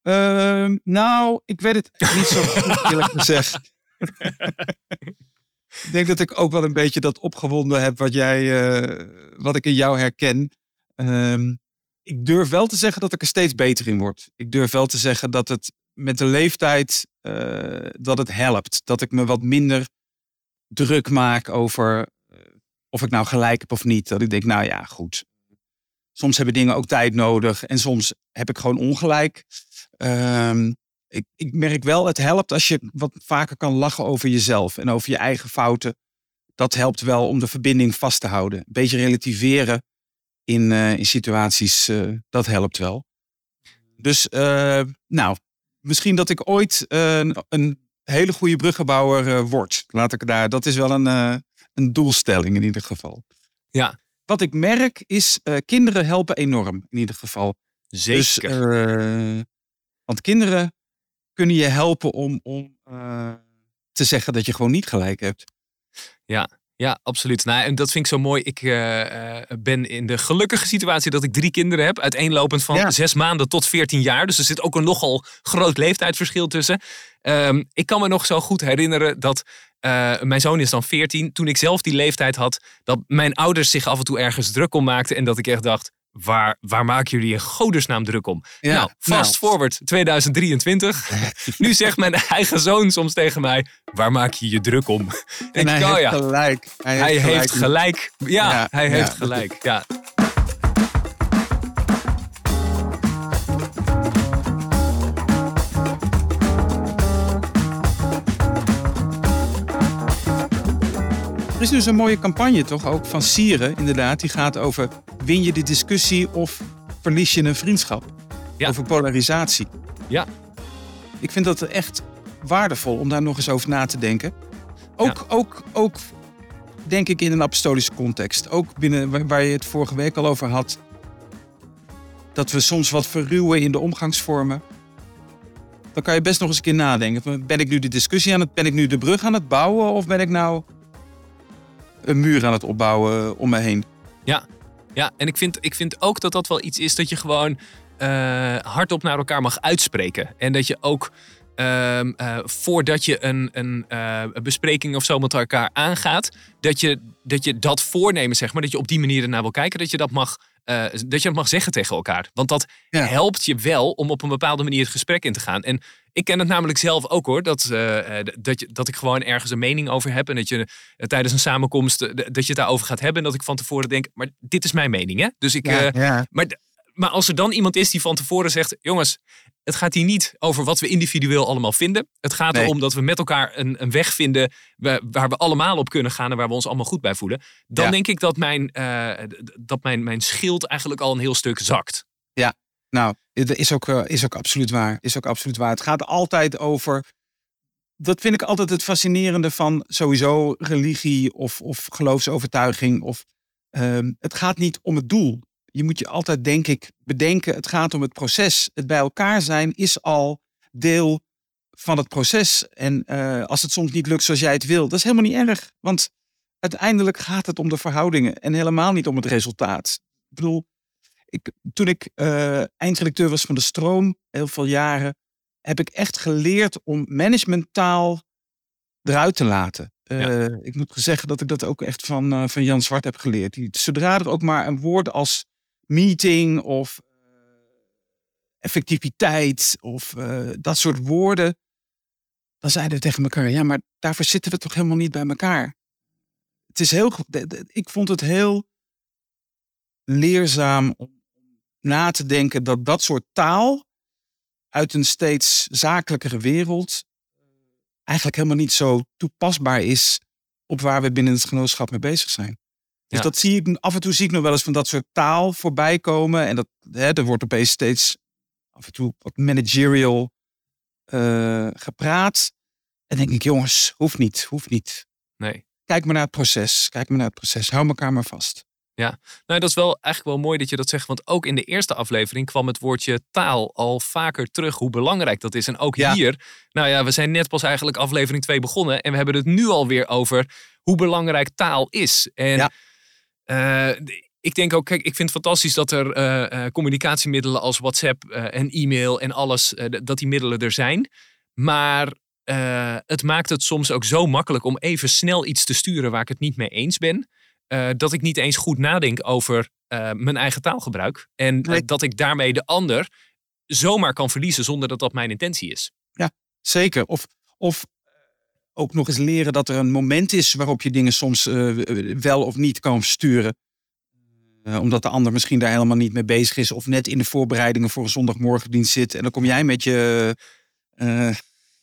Uh, 0.02 0.76
nou, 0.82 1.40
ik 1.44 1.60
weet 1.60 1.74
het 1.74 1.90
niet 2.14 2.26
zo 2.26 2.42
goed, 2.42 2.90
eerlijk 2.90 3.12
gezegd. 3.12 3.60
ik 5.82 5.92
denk 5.92 6.06
dat 6.06 6.20
ik 6.20 6.38
ook 6.40 6.52
wel 6.52 6.64
een 6.64 6.72
beetje 6.72 7.00
dat 7.00 7.18
opgewonden 7.18 7.82
heb 7.82 7.98
wat, 7.98 8.12
jij, 8.12 8.42
uh, 8.42 9.06
wat 9.36 9.56
ik 9.56 9.66
in 9.66 9.74
jou 9.74 9.98
herken. 9.98 10.50
Ehm, 10.94 11.54
ik 12.02 12.26
durf 12.26 12.48
wel 12.48 12.66
te 12.66 12.76
zeggen 12.76 13.00
dat 13.00 13.12
ik 13.12 13.20
er 13.20 13.26
steeds 13.26 13.54
beter 13.54 13.88
in 13.88 13.98
word. 13.98 14.30
Ik 14.36 14.52
durf 14.52 14.70
wel 14.70 14.86
te 14.86 14.98
zeggen 14.98 15.30
dat 15.30 15.48
het 15.48 15.72
met 15.92 16.18
de 16.18 16.24
leeftijd 16.24 17.06
uh, 17.22 17.88
dat 17.90 18.18
het 18.18 18.32
helpt. 18.32 18.80
Dat 18.84 19.00
ik 19.00 19.10
me 19.10 19.24
wat 19.24 19.42
minder 19.42 19.88
druk 20.68 21.10
maak 21.10 21.48
over 21.48 22.06
of 22.94 23.02
ik 23.02 23.10
nou 23.10 23.26
gelijk 23.26 23.60
heb 23.60 23.72
of 23.72 23.84
niet. 23.84 24.08
Dat 24.08 24.22
ik 24.22 24.30
denk, 24.30 24.44
nou 24.44 24.64
ja, 24.64 24.84
goed. 24.84 25.24
Soms 26.12 26.36
hebben 26.36 26.54
dingen 26.54 26.74
ook 26.74 26.86
tijd 26.86 27.14
nodig 27.14 27.64
en 27.64 27.78
soms 27.78 28.14
heb 28.32 28.48
ik 28.48 28.58
gewoon 28.58 28.78
ongelijk. 28.78 29.44
Um, 29.96 30.76
ik, 31.14 31.24
ik 31.36 31.52
merk 31.52 31.84
wel, 31.84 32.06
het 32.06 32.18
helpt 32.18 32.52
als 32.52 32.68
je 32.68 32.90
wat 32.92 33.16
vaker 33.24 33.56
kan 33.56 33.72
lachen 33.72 34.04
over 34.04 34.28
jezelf 34.28 34.78
en 34.78 34.90
over 34.90 35.10
je 35.10 35.16
eigen 35.16 35.48
fouten. 35.48 35.96
Dat 36.54 36.74
helpt 36.74 37.00
wel 37.00 37.28
om 37.28 37.38
de 37.38 37.46
verbinding 37.46 37.94
vast 37.94 38.20
te 38.20 38.26
houden. 38.26 38.58
Een 38.58 38.64
beetje 38.72 38.96
relativeren 38.96 39.82
in, 40.44 40.70
uh, 40.70 40.98
in 40.98 41.06
situaties, 41.06 41.88
uh, 41.88 42.18
dat 42.28 42.46
helpt 42.46 42.78
wel. 42.78 43.04
Dus, 43.96 44.26
uh, 44.30 44.82
nou, 45.06 45.36
misschien 45.80 46.16
dat 46.16 46.30
ik 46.30 46.48
ooit 46.48 46.84
een 46.88 47.78
hele 48.02 48.32
goede 48.32 48.56
bruggenbouwer 48.56 49.46
word. 49.46 49.84
Laat 49.86 50.12
ik 50.12 50.26
daar, 50.26 50.48
dat 50.48 50.66
is 50.66 50.76
wel 50.76 50.90
een, 50.90 51.06
een 51.74 51.92
doelstelling 51.92 52.56
in 52.56 52.62
ieder 52.62 52.82
geval. 52.82 53.24
Ja. 53.70 54.02
Wat 54.24 54.40
ik 54.40 54.52
merk 54.54 55.04
is, 55.06 55.40
kinderen 55.64 56.06
helpen 56.06 56.36
enorm 56.36 56.86
in 56.88 56.98
ieder 56.98 57.14
geval. 57.14 57.54
Zeker. 57.86 58.50
Dus, 58.50 59.44
want 60.04 60.20
kinderen 60.20 60.72
kunnen 61.34 61.56
je 61.56 61.64
helpen 61.64 62.12
om, 62.12 62.40
om 62.42 62.76
uh, 62.90 63.32
te 63.92 64.04
zeggen 64.04 64.32
dat 64.32 64.46
je 64.46 64.54
gewoon 64.54 64.70
niet 64.70 64.86
gelijk 64.86 65.20
hebt. 65.20 65.44
Ja, 66.24 66.48
ja, 66.76 66.98
absoluut. 67.02 67.44
Nou, 67.44 67.64
en 67.64 67.74
dat 67.74 67.90
vind 67.90 68.04
ik 68.04 68.12
zo 68.12 68.18
mooi. 68.18 68.42
Ik 68.42 68.60
ben 69.58 69.88
in 69.88 70.06
de 70.06 70.18
gelukkige 70.18 70.66
situatie 70.66 71.10
dat 71.10 71.24
ik 71.24 71.32
drie 71.32 71.50
kinderen 71.50 71.84
heb. 71.84 71.98
Uiteenlopend 71.98 72.64
van 72.64 72.76
ja. 72.76 72.90
zes 72.90 73.14
maanden 73.14 73.48
tot 73.48 73.66
veertien 73.66 74.00
jaar. 74.00 74.26
Dus 74.26 74.38
er 74.38 74.44
zit 74.44 74.62
ook 74.62 74.74
een 74.74 74.84
nogal 74.84 75.24
groot 75.42 75.78
leeftijdsverschil 75.78 76.46
tussen. 76.46 76.80
Um, 77.22 77.68
ik 77.72 77.86
kan 77.86 78.00
me 78.00 78.08
nog 78.08 78.26
zo 78.26 78.40
goed 78.40 78.60
herinneren 78.60 79.20
dat 79.20 79.42
uh, 79.84 80.20
mijn 80.20 80.40
zoon 80.40 80.60
is 80.60 80.70
dan 80.70 80.82
14. 80.82 81.32
Toen 81.32 81.48
ik 81.48 81.56
zelf 81.56 81.80
die 81.80 81.94
leeftijd 81.94 82.36
had, 82.36 82.64
dat 82.84 82.98
mijn 83.06 83.34
ouders 83.34 83.70
zich 83.70 83.86
af 83.86 83.98
en 83.98 84.04
toe 84.04 84.18
ergens 84.18 84.50
druk 84.50 84.74
om 84.74 84.84
maakten. 84.84 85.16
En 85.16 85.24
dat 85.24 85.38
ik 85.38 85.46
echt 85.46 85.62
dacht, 85.62 85.92
waar, 86.22 86.56
waar 86.60 86.84
maken 86.84 87.10
jullie 87.10 87.32
in 87.32 87.40
godesnaam 87.40 88.04
druk 88.04 88.26
om? 88.26 88.42
Ja, 88.60 88.74
nou, 88.74 88.90
fast 88.98 89.40
nou. 89.40 89.52
forward 89.52 89.80
2023. 89.84 91.10
nu 91.58 91.74
zegt 91.74 91.96
mijn 91.96 92.14
eigen 92.14 92.60
zoon 92.60 92.90
soms 92.90 93.12
tegen 93.12 93.40
mij, 93.40 93.66
waar 93.92 94.12
maak 94.12 94.32
je 94.32 94.50
je 94.50 94.60
druk 94.60 94.88
om? 94.88 95.08
En 95.52 95.68
hij, 95.68 95.84
heeft 95.84 96.00
ja, 96.00 96.10
gelijk. 96.10 96.66
hij, 96.82 97.16
heeft 97.16 97.22
gelijk. 97.22 97.36
Heeft 97.36 97.52
gelijk. 97.52 98.12
Ja, 98.18 98.50
ja, 98.50 98.66
hij 98.70 98.88
heeft 98.88 99.14
gelijk. 99.14 99.56
Ja. 99.62 99.84
Is 111.62 111.68
dus 111.70 111.86
een 111.86 111.94
mooie 111.94 112.18
campagne 112.18 112.64
toch 112.64 112.86
ook 112.86 113.06
van 113.06 113.22
Sieren 113.22 113.76
inderdaad. 113.76 114.20
Die 114.20 114.30
gaat 114.30 114.58
over 114.58 114.88
win 115.24 115.42
je 115.42 115.52
de 115.52 115.62
discussie 115.62 116.32
of 116.32 116.60
verlies 117.00 117.34
je 117.34 117.44
een 117.44 117.54
vriendschap? 117.54 118.04
Ja. 118.56 118.68
Over 118.68 118.82
polarisatie. 118.82 119.66
Ja. 120.06 120.26
Ik 121.18 121.30
vind 121.30 121.44
dat 121.44 121.62
echt 121.62 122.02
waardevol 122.46 122.98
om 122.98 123.08
daar 123.08 123.22
nog 123.22 123.36
eens 123.36 123.48
over 123.48 123.68
na 123.68 123.86
te 123.86 123.98
denken. 123.98 124.32
Ook, 124.96 125.24
ook, 125.28 125.62
ook 125.72 125.96
denk 126.84 127.08
ik 127.08 127.20
in 127.20 127.32
een 127.32 127.42
apostolische 127.42 127.92
context. 127.94 128.50
Ook 128.50 128.78
binnen 128.78 129.28
waar 129.28 129.42
je 129.42 129.52
het 129.52 129.64
vorige 129.64 129.94
week 129.94 130.16
al 130.16 130.26
over 130.26 130.48
had. 130.48 130.78
Dat 132.32 132.50
we 132.50 132.60
soms 132.60 132.90
wat 132.90 133.06
verruwen 133.06 133.60
in 133.60 133.72
de 133.72 133.78
omgangsvormen. 133.78 134.62
Dan 135.92 136.02
kan 136.02 136.14
je 136.14 136.20
best 136.20 136.40
nog 136.40 136.48
eens 136.48 136.56
een 136.56 136.62
keer 136.62 136.74
nadenken. 136.74 137.46
Ben 137.46 137.58
ik 137.58 137.68
nu 137.68 137.78
de 137.78 137.88
discussie 137.88 138.34
aan 138.34 138.40
het, 138.40 138.54
ben 138.54 138.66
ik 138.66 138.72
nu 138.72 138.86
de 138.86 138.98
brug 138.98 139.24
aan 139.24 139.32
het 139.32 139.48
bouwen 139.48 139.92
of 139.92 140.06
ben 140.06 140.20
ik 140.20 140.28
nou 140.28 140.62
een 142.04 142.20
muur 142.20 142.46
aan 142.46 142.52
het 142.52 142.64
opbouwen 142.64 143.38
om 143.38 143.50
me 143.50 143.58
heen. 143.58 143.84
Ja, 144.24 144.46
ja 144.94 145.10
en 145.16 145.26
ik 145.26 145.36
vind, 145.36 145.58
ik 145.60 145.74
vind 145.74 146.00
ook 146.00 146.20
dat 146.20 146.32
dat 146.32 146.46
wel 146.46 146.62
iets 146.62 146.78
is 146.78 146.94
dat 146.94 147.08
je 147.08 147.16
gewoon 147.16 147.58
uh, 147.98 148.56
hardop 148.56 149.02
naar 149.02 149.18
elkaar 149.18 149.42
mag 149.42 149.60
uitspreken. 149.60 150.34
En 150.38 150.52
dat 150.52 150.66
je 150.66 150.76
ook 150.80 151.10
uh, 151.56 152.00
uh, 152.00 152.38
voordat 152.44 153.04
je 153.04 153.24
een, 153.24 153.48
een 153.52 153.84
uh, 153.88 154.22
bespreking 154.42 154.96
of 154.96 155.04
zo 155.04 155.18
met 155.18 155.34
elkaar 155.34 155.70
aangaat, 155.72 156.36
dat 156.60 156.80
je, 156.80 157.00
dat 157.22 157.44
je 157.44 157.58
dat 157.58 157.82
voornemen, 157.82 158.36
zeg 158.36 158.52
maar, 158.52 158.62
dat 158.62 158.70
je 158.70 158.78
op 158.78 158.88
die 158.88 159.00
manier 159.00 159.22
ernaar 159.22 159.42
wil 159.42 159.50
kijken, 159.50 159.78
dat 159.78 159.90
je 159.90 159.96
dat 159.96 160.10
mag, 160.10 160.36
dat 160.64 161.22
je 161.22 161.28
dat 161.28 161.34
mag 161.34 161.48
zeggen 161.48 161.72
tegen 161.72 161.96
elkaar. 161.96 162.30
Want 162.32 162.48
dat 162.48 162.66
ja. 162.88 163.04
helpt 163.04 163.44
je 163.44 163.54
wel 163.54 163.90
om 163.90 164.10
op 164.10 164.22
een 164.22 164.28
bepaalde 164.28 164.62
manier 164.62 164.80
het 164.80 164.90
gesprek 164.90 165.24
in 165.24 165.32
te 165.32 165.40
gaan. 165.40 165.62
En 165.62 165.80
ik 166.12 166.24
ken 166.24 166.38
het 166.38 166.48
namelijk 166.48 166.78
zelf 166.78 167.08
ook 167.08 167.26
hoor. 167.26 167.42
Dat, 167.42 167.68
uh, 167.72 167.98
dat, 168.38 168.60
je, 168.60 168.68
dat 168.72 168.88
ik 168.88 168.96
gewoon 168.96 169.22
ergens 169.22 169.50
een 169.50 169.58
mening 169.58 169.88
over 169.88 170.12
heb. 170.12 170.28
En 170.28 170.34
dat 170.34 170.48
je 170.48 170.56
uh, 170.56 170.66
tijdens 171.06 171.32
een 171.32 171.38
samenkomst. 171.38 171.98
dat 171.98 172.34
je 172.34 172.46
het 172.46 172.56
daarover 172.56 172.86
gaat 172.86 173.00
hebben. 173.00 173.18
En 173.18 173.28
dat 173.28 173.34
ik 173.34 173.42
van 173.42 173.56
tevoren 173.56 173.88
denk. 173.88 174.08
Maar 174.14 174.28
dit 174.38 174.64
is 174.64 174.72
mijn 174.72 174.90
mening 174.90 175.20
hè. 175.20 175.28
Dus 175.38 175.54
ik. 175.54 175.66
Ja, 175.66 175.90
ja. 175.92 176.26
Maar, 176.30 176.46
maar 176.94 177.10
als 177.10 177.28
er 177.28 177.34
dan 177.34 177.52
iemand 177.52 177.76
is 177.76 177.90
die 177.90 178.00
van 178.00 178.14
tevoren 178.14 178.50
zegt. 178.50 178.76
Jongens, 178.80 179.18
het 179.62 179.74
gaat 179.74 179.94
hier 179.94 180.04
niet 180.04 180.34
over 180.38 180.64
wat 180.64 180.78
we 180.78 180.88
individueel 180.88 181.46
allemaal 181.46 181.72
vinden. 181.72 182.08
Het 182.20 182.34
gaat 182.34 182.52
nee. 182.52 182.62
erom 182.62 182.80
dat 182.80 182.92
we 182.92 183.00
met 183.00 183.18
elkaar 183.18 183.58
een, 183.58 183.82
een 183.82 183.90
weg 183.90 184.14
vinden. 184.14 184.52
waar 185.10 185.28
we 185.28 185.36
allemaal 185.36 185.76
op 185.76 185.88
kunnen 185.88 186.12
gaan. 186.12 186.30
En 186.30 186.36
waar 186.36 186.48
we 186.48 186.54
ons 186.54 186.66
allemaal 186.66 186.84
goed 186.84 187.00
bij 187.00 187.14
voelen. 187.14 187.42
Dan 187.66 187.90
denk 187.90 188.06
ik 188.06 188.20
dat, 188.20 188.36
mijn, 188.36 188.66
dat 189.60 189.82
mijn, 189.82 190.02
mijn 190.02 190.20
schild 190.20 190.66
eigenlijk 190.66 191.00
al 191.00 191.12
een 191.12 191.18
heel 191.18 191.34
stuk 191.34 191.58
zakt. 191.58 192.04
Ja, 192.32 192.54
nou, 192.90 193.14
dat 193.32 193.56
is 193.56 193.72
ook, 193.72 193.88
is 193.88 194.24
ook 194.24 194.34
absoluut 194.34 194.70
waar. 194.70 194.98
Is 195.00 195.16
ook 195.16 195.26
absoluut 195.26 195.56
waar. 195.56 195.70
Het 195.70 195.80
gaat 195.80 196.02
altijd 196.02 196.58
over. 196.58 197.04
Dat 197.96 198.20
vind 198.20 198.34
ik 198.34 198.42
altijd 198.42 198.70
het 198.70 198.82
fascinerende 198.82 199.50
van 199.50 199.84
sowieso 199.86 200.54
religie 200.58 201.32
of, 201.32 201.60
of 201.60 201.86
geloofsovertuiging. 201.92 203.02
Of, 203.02 203.24
um, 203.70 204.16
het 204.18 204.34
gaat 204.34 204.58
niet 204.58 204.78
om 204.82 204.96
het 204.96 205.08
doel. 205.08 205.40
Je 205.76 205.84
moet 205.84 205.98
je 205.98 206.08
altijd, 206.08 206.44
denk 206.44 206.66
ik, 206.66 206.92
bedenken, 206.98 207.54
het 207.54 207.66
gaat 207.66 207.94
om 207.94 208.02
het 208.02 208.12
proces. 208.12 208.70
Het 208.74 208.86
bij 208.86 208.98
elkaar 208.98 209.42
zijn 209.42 209.72
is 209.72 210.02
al 210.02 210.40
deel 210.72 211.20
van 211.70 211.96
het 211.96 212.08
proces. 212.08 212.68
En 212.68 213.02
uh, 213.06 213.44
als 213.44 213.62
het 213.62 213.70
soms 213.70 213.92
niet 213.92 214.06
lukt 214.06 214.22
zoals 214.22 214.40
jij 214.40 214.52
het 214.52 214.64
wil, 214.64 214.88
dat 214.88 214.98
is 214.98 215.04
helemaal 215.04 215.24
niet 215.24 215.48
erg. 215.48 215.70
Want 215.80 216.10
uiteindelijk 216.58 217.18
gaat 217.18 217.46
het 217.46 217.58
om 217.58 217.68
de 217.68 217.76
verhoudingen 217.76 218.34
en 218.34 218.54
helemaal 218.54 218.92
niet 218.92 219.06
om 219.06 219.16
het 219.16 219.26
resultaat. 219.26 220.00
Ik 220.28 220.36
bedoel, 220.36 220.66
ik, 221.26 221.50
toen 221.72 221.88
ik 221.88 222.10
uh, 222.14 222.64
eindredacteur 222.76 223.28
was 223.28 223.42
van 223.42 223.54
de 223.54 223.60
Stroom, 223.60 224.16
heel 224.30 224.48
veel 224.48 224.64
jaren, 224.64 225.16
heb 225.60 225.80
ik 225.80 225.88
echt 225.88 226.18
geleerd 226.18 226.80
om 226.84 227.04
managementtaal 227.08 228.22
eruit 229.02 229.36
te 229.36 229.44
laten. 229.44 229.92
Uh, 230.10 230.44
Ik 230.44 230.74
moet 230.74 230.92
zeggen 230.94 231.28
dat 231.28 231.40
ik 231.40 231.48
dat 231.48 231.64
ook 231.64 231.82
echt 231.82 232.06
van, 232.06 232.32
uh, 232.32 232.48
van 232.48 232.64
Jan 232.64 232.82
Zwart 232.82 233.04
heb 233.04 233.16
geleerd. 233.16 233.52
Die, 233.52 233.68
zodra 233.70 234.18
er 234.18 234.28
ook 234.28 234.42
maar 234.42 234.66
een 234.66 234.80
woord 234.80 235.10
als 235.10 235.44
meeting 235.86 236.60
of 236.60 237.00
effectiviteit 238.58 239.76
of 239.80 240.08
dat 240.60 240.78
soort 240.78 241.06
woorden, 241.06 241.56
dan 242.58 242.70
zeiden 242.70 242.94
we 242.94 243.02
tegen 243.02 243.22
elkaar, 243.22 243.50
ja, 243.50 243.62
maar 243.62 243.80
daarvoor 243.98 244.24
zitten 244.24 244.50
we 244.50 244.58
toch 244.58 244.74
helemaal 244.74 244.96
niet 244.96 245.10
bij 245.10 245.26
elkaar. 245.26 245.74
Het 246.66 246.80
is 246.80 246.90
heel, 246.90 247.12
ik 247.66 247.88
vond 247.88 248.08
het 248.08 248.20
heel 248.20 248.64
leerzaam 250.04 250.94
om 250.96 251.22
na 251.80 252.10
te 252.10 252.26
denken 252.26 252.64
dat 252.64 252.84
dat 252.84 253.02
soort 253.02 253.24
taal 253.32 253.84
uit 254.68 254.94
een 254.94 255.04
steeds 255.04 255.62
zakelijkere 255.62 256.38
wereld 256.38 257.04
eigenlijk 258.04 258.36
helemaal 258.36 258.58
niet 258.58 258.72
zo 258.72 259.00
toepasbaar 259.16 259.82
is 259.82 260.20
op 260.66 260.80
waar 260.80 261.02
we 261.02 261.12
binnen 261.12 261.32
het 261.32 261.44
genootschap 261.44 261.90
mee 261.90 262.00
bezig 262.00 262.30
zijn. 262.30 262.58
Dus 263.14 263.22
dat 263.22 263.38
zie 263.38 263.60
ik 263.60 263.76
af 263.80 263.94
en 263.94 264.00
toe 264.00 264.12
zie 264.12 264.24
ik 264.24 264.30
nog 264.32 264.42
wel 264.42 264.52
eens 264.52 264.62
van 264.62 264.72
dat 264.72 264.86
soort 264.86 265.04
taal 265.12 265.52
voorbij 265.52 265.98
komen. 265.98 266.46
En 266.46 266.56
dat 266.56 266.66
hè, 266.90 267.12
er 267.12 267.24
wordt 267.24 267.42
opeens 267.42 267.70
steeds 267.70 268.16
af 268.72 268.86
en 268.86 268.92
toe 268.92 269.14
wat 269.18 269.36
managerial 269.36 270.32
uh, 271.12 271.68
gepraat. 271.72 272.52
En 273.06 273.16
denk 273.16 273.30
ik, 273.30 273.42
jongens, 273.42 273.94
hoeft 273.96 274.18
niet, 274.18 274.42
hoeft 274.42 274.70
niet. 274.70 275.06
Nee. 275.36 275.66
Kijk 275.84 276.04
maar 276.04 276.14
naar 276.14 276.22
het 276.22 276.30
proces. 276.30 276.88
Kijk 276.88 277.08
maar 277.08 277.18
naar 277.18 277.26
het 277.26 277.34
proces. 277.34 277.70
Hou 277.70 277.88
elkaar 277.88 278.12
maar 278.12 278.24
vast. 278.24 278.64
Ja, 278.94 279.18
nou 279.46 279.60
dat 279.60 279.68
is 279.68 279.74
wel 279.74 279.98
eigenlijk 280.00 280.36
wel 280.36 280.46
mooi 280.46 280.58
dat 280.58 280.68
je 280.68 280.76
dat 280.76 280.88
zegt. 280.88 281.06
Want 281.06 281.26
ook 281.26 281.46
in 281.46 281.54
de 281.54 281.62
eerste 281.62 281.94
aflevering 281.94 282.46
kwam 282.46 282.66
het 282.66 282.78
woordje 282.78 283.20
taal 283.30 283.74
al 283.74 284.00
vaker 284.00 284.50
terug. 284.50 284.76
Hoe 284.76 284.90
belangrijk 284.90 285.40
dat 285.40 285.54
is. 285.54 285.68
En 285.68 285.78
ook 285.78 285.96
hier, 285.96 286.40
nou 286.70 286.88
ja, 286.88 287.04
we 287.04 287.10
zijn 287.10 287.30
net 287.30 287.48
pas 287.48 287.62
eigenlijk 287.62 287.96
aflevering 287.96 288.42
2 288.42 288.60
begonnen. 288.60 289.00
En 289.00 289.10
we 289.10 289.16
hebben 289.16 289.34
het 289.34 289.44
nu 289.44 289.66
alweer 289.66 290.08
over 290.08 290.54
hoe 290.82 290.96
belangrijk 290.96 291.48
taal 291.54 291.86
is. 291.90 292.30
En 292.34 292.56
ja. 292.56 292.70
Uh, 293.46 293.90
ik 294.40 294.54
denk 294.54 294.72
ook, 294.72 294.84
kijk, 294.84 295.02
ik 295.02 295.14
vind 295.14 295.32
het 295.32 295.42
fantastisch 295.42 295.74
dat 295.74 295.90
er 295.90 296.16
uh, 296.16 296.66
communicatiemiddelen 296.66 297.60
als 297.60 297.78
WhatsApp 297.78 298.24
en 298.30 298.70
e-mail 298.70 299.20
en 299.20 299.32
alles, 299.32 299.74
dat 300.02 300.18
die 300.18 300.28
middelen 300.28 300.58
er 300.58 300.72
zijn. 300.72 301.10
Maar 301.54 302.12
het 303.06 303.22
maakt 303.22 303.48
het 303.48 303.62
soms 303.62 303.90
ook 303.90 304.04
zo 304.04 304.26
makkelijk 304.26 304.64
om 304.64 304.78
even 304.78 305.08
snel 305.08 305.46
iets 305.46 305.64
te 305.64 305.74
sturen 305.74 306.10
waar 306.10 306.20
ik 306.20 306.28
het 306.28 306.40
niet 306.40 306.56
mee 306.56 306.68
eens 306.68 306.98
ben. 306.98 307.28
Dat 307.96 308.12
ik 308.12 308.20
niet 308.20 308.36
eens 308.36 308.56
goed 308.56 308.78
nadenk 308.78 309.28
over 309.28 309.68
mijn 310.12 310.36
eigen 310.36 310.62
taalgebruik. 310.62 311.28
En 311.34 311.62
dat 311.62 312.02
ik 312.02 312.16
daarmee 312.16 312.52
de 312.52 312.64
ander 312.64 313.08
zomaar 313.66 314.12
kan 314.12 314.30
verliezen 314.30 314.64
zonder 314.64 314.88
dat 314.88 314.98
dat 314.98 315.12
mijn 315.12 315.30
intentie 315.30 315.70
is. 315.70 315.92
Ja, 316.12 316.30
zeker. 316.60 317.04
Of, 317.04 317.26
of 317.56 317.84
ook 318.74 318.94
nog 318.94 319.08
eens 319.08 319.16
leren 319.16 319.52
dat 319.52 319.68
er 319.68 319.76
een 319.76 319.90
moment 319.90 320.32
is 320.32 320.54
waarop 320.54 320.82
je 320.82 320.90
dingen 320.90 321.12
soms 321.12 321.44
wel 322.20 322.42
of 322.42 322.56
niet 322.56 322.80
kan 322.80 323.02
sturen. 323.02 323.56
omdat 324.64 325.02
de 325.02 325.08
ander 325.08 325.32
misschien 325.32 325.58
daar 325.58 325.70
helemaal 325.70 325.96
niet 325.96 326.12
mee 326.12 326.24
bezig 326.24 326.56
is. 326.56 326.72
Of 326.72 326.86
net 326.86 327.08
in 327.08 327.18
de 327.18 327.24
voorbereidingen 327.24 327.90
voor 327.90 328.02
een 328.02 328.08
zondagmorgendienst 328.08 328.92
zit. 328.92 329.14
En 329.14 329.22
dan 329.22 329.30
kom 329.30 329.44
jij 329.44 329.64
met 329.64 329.82
je 329.82 330.36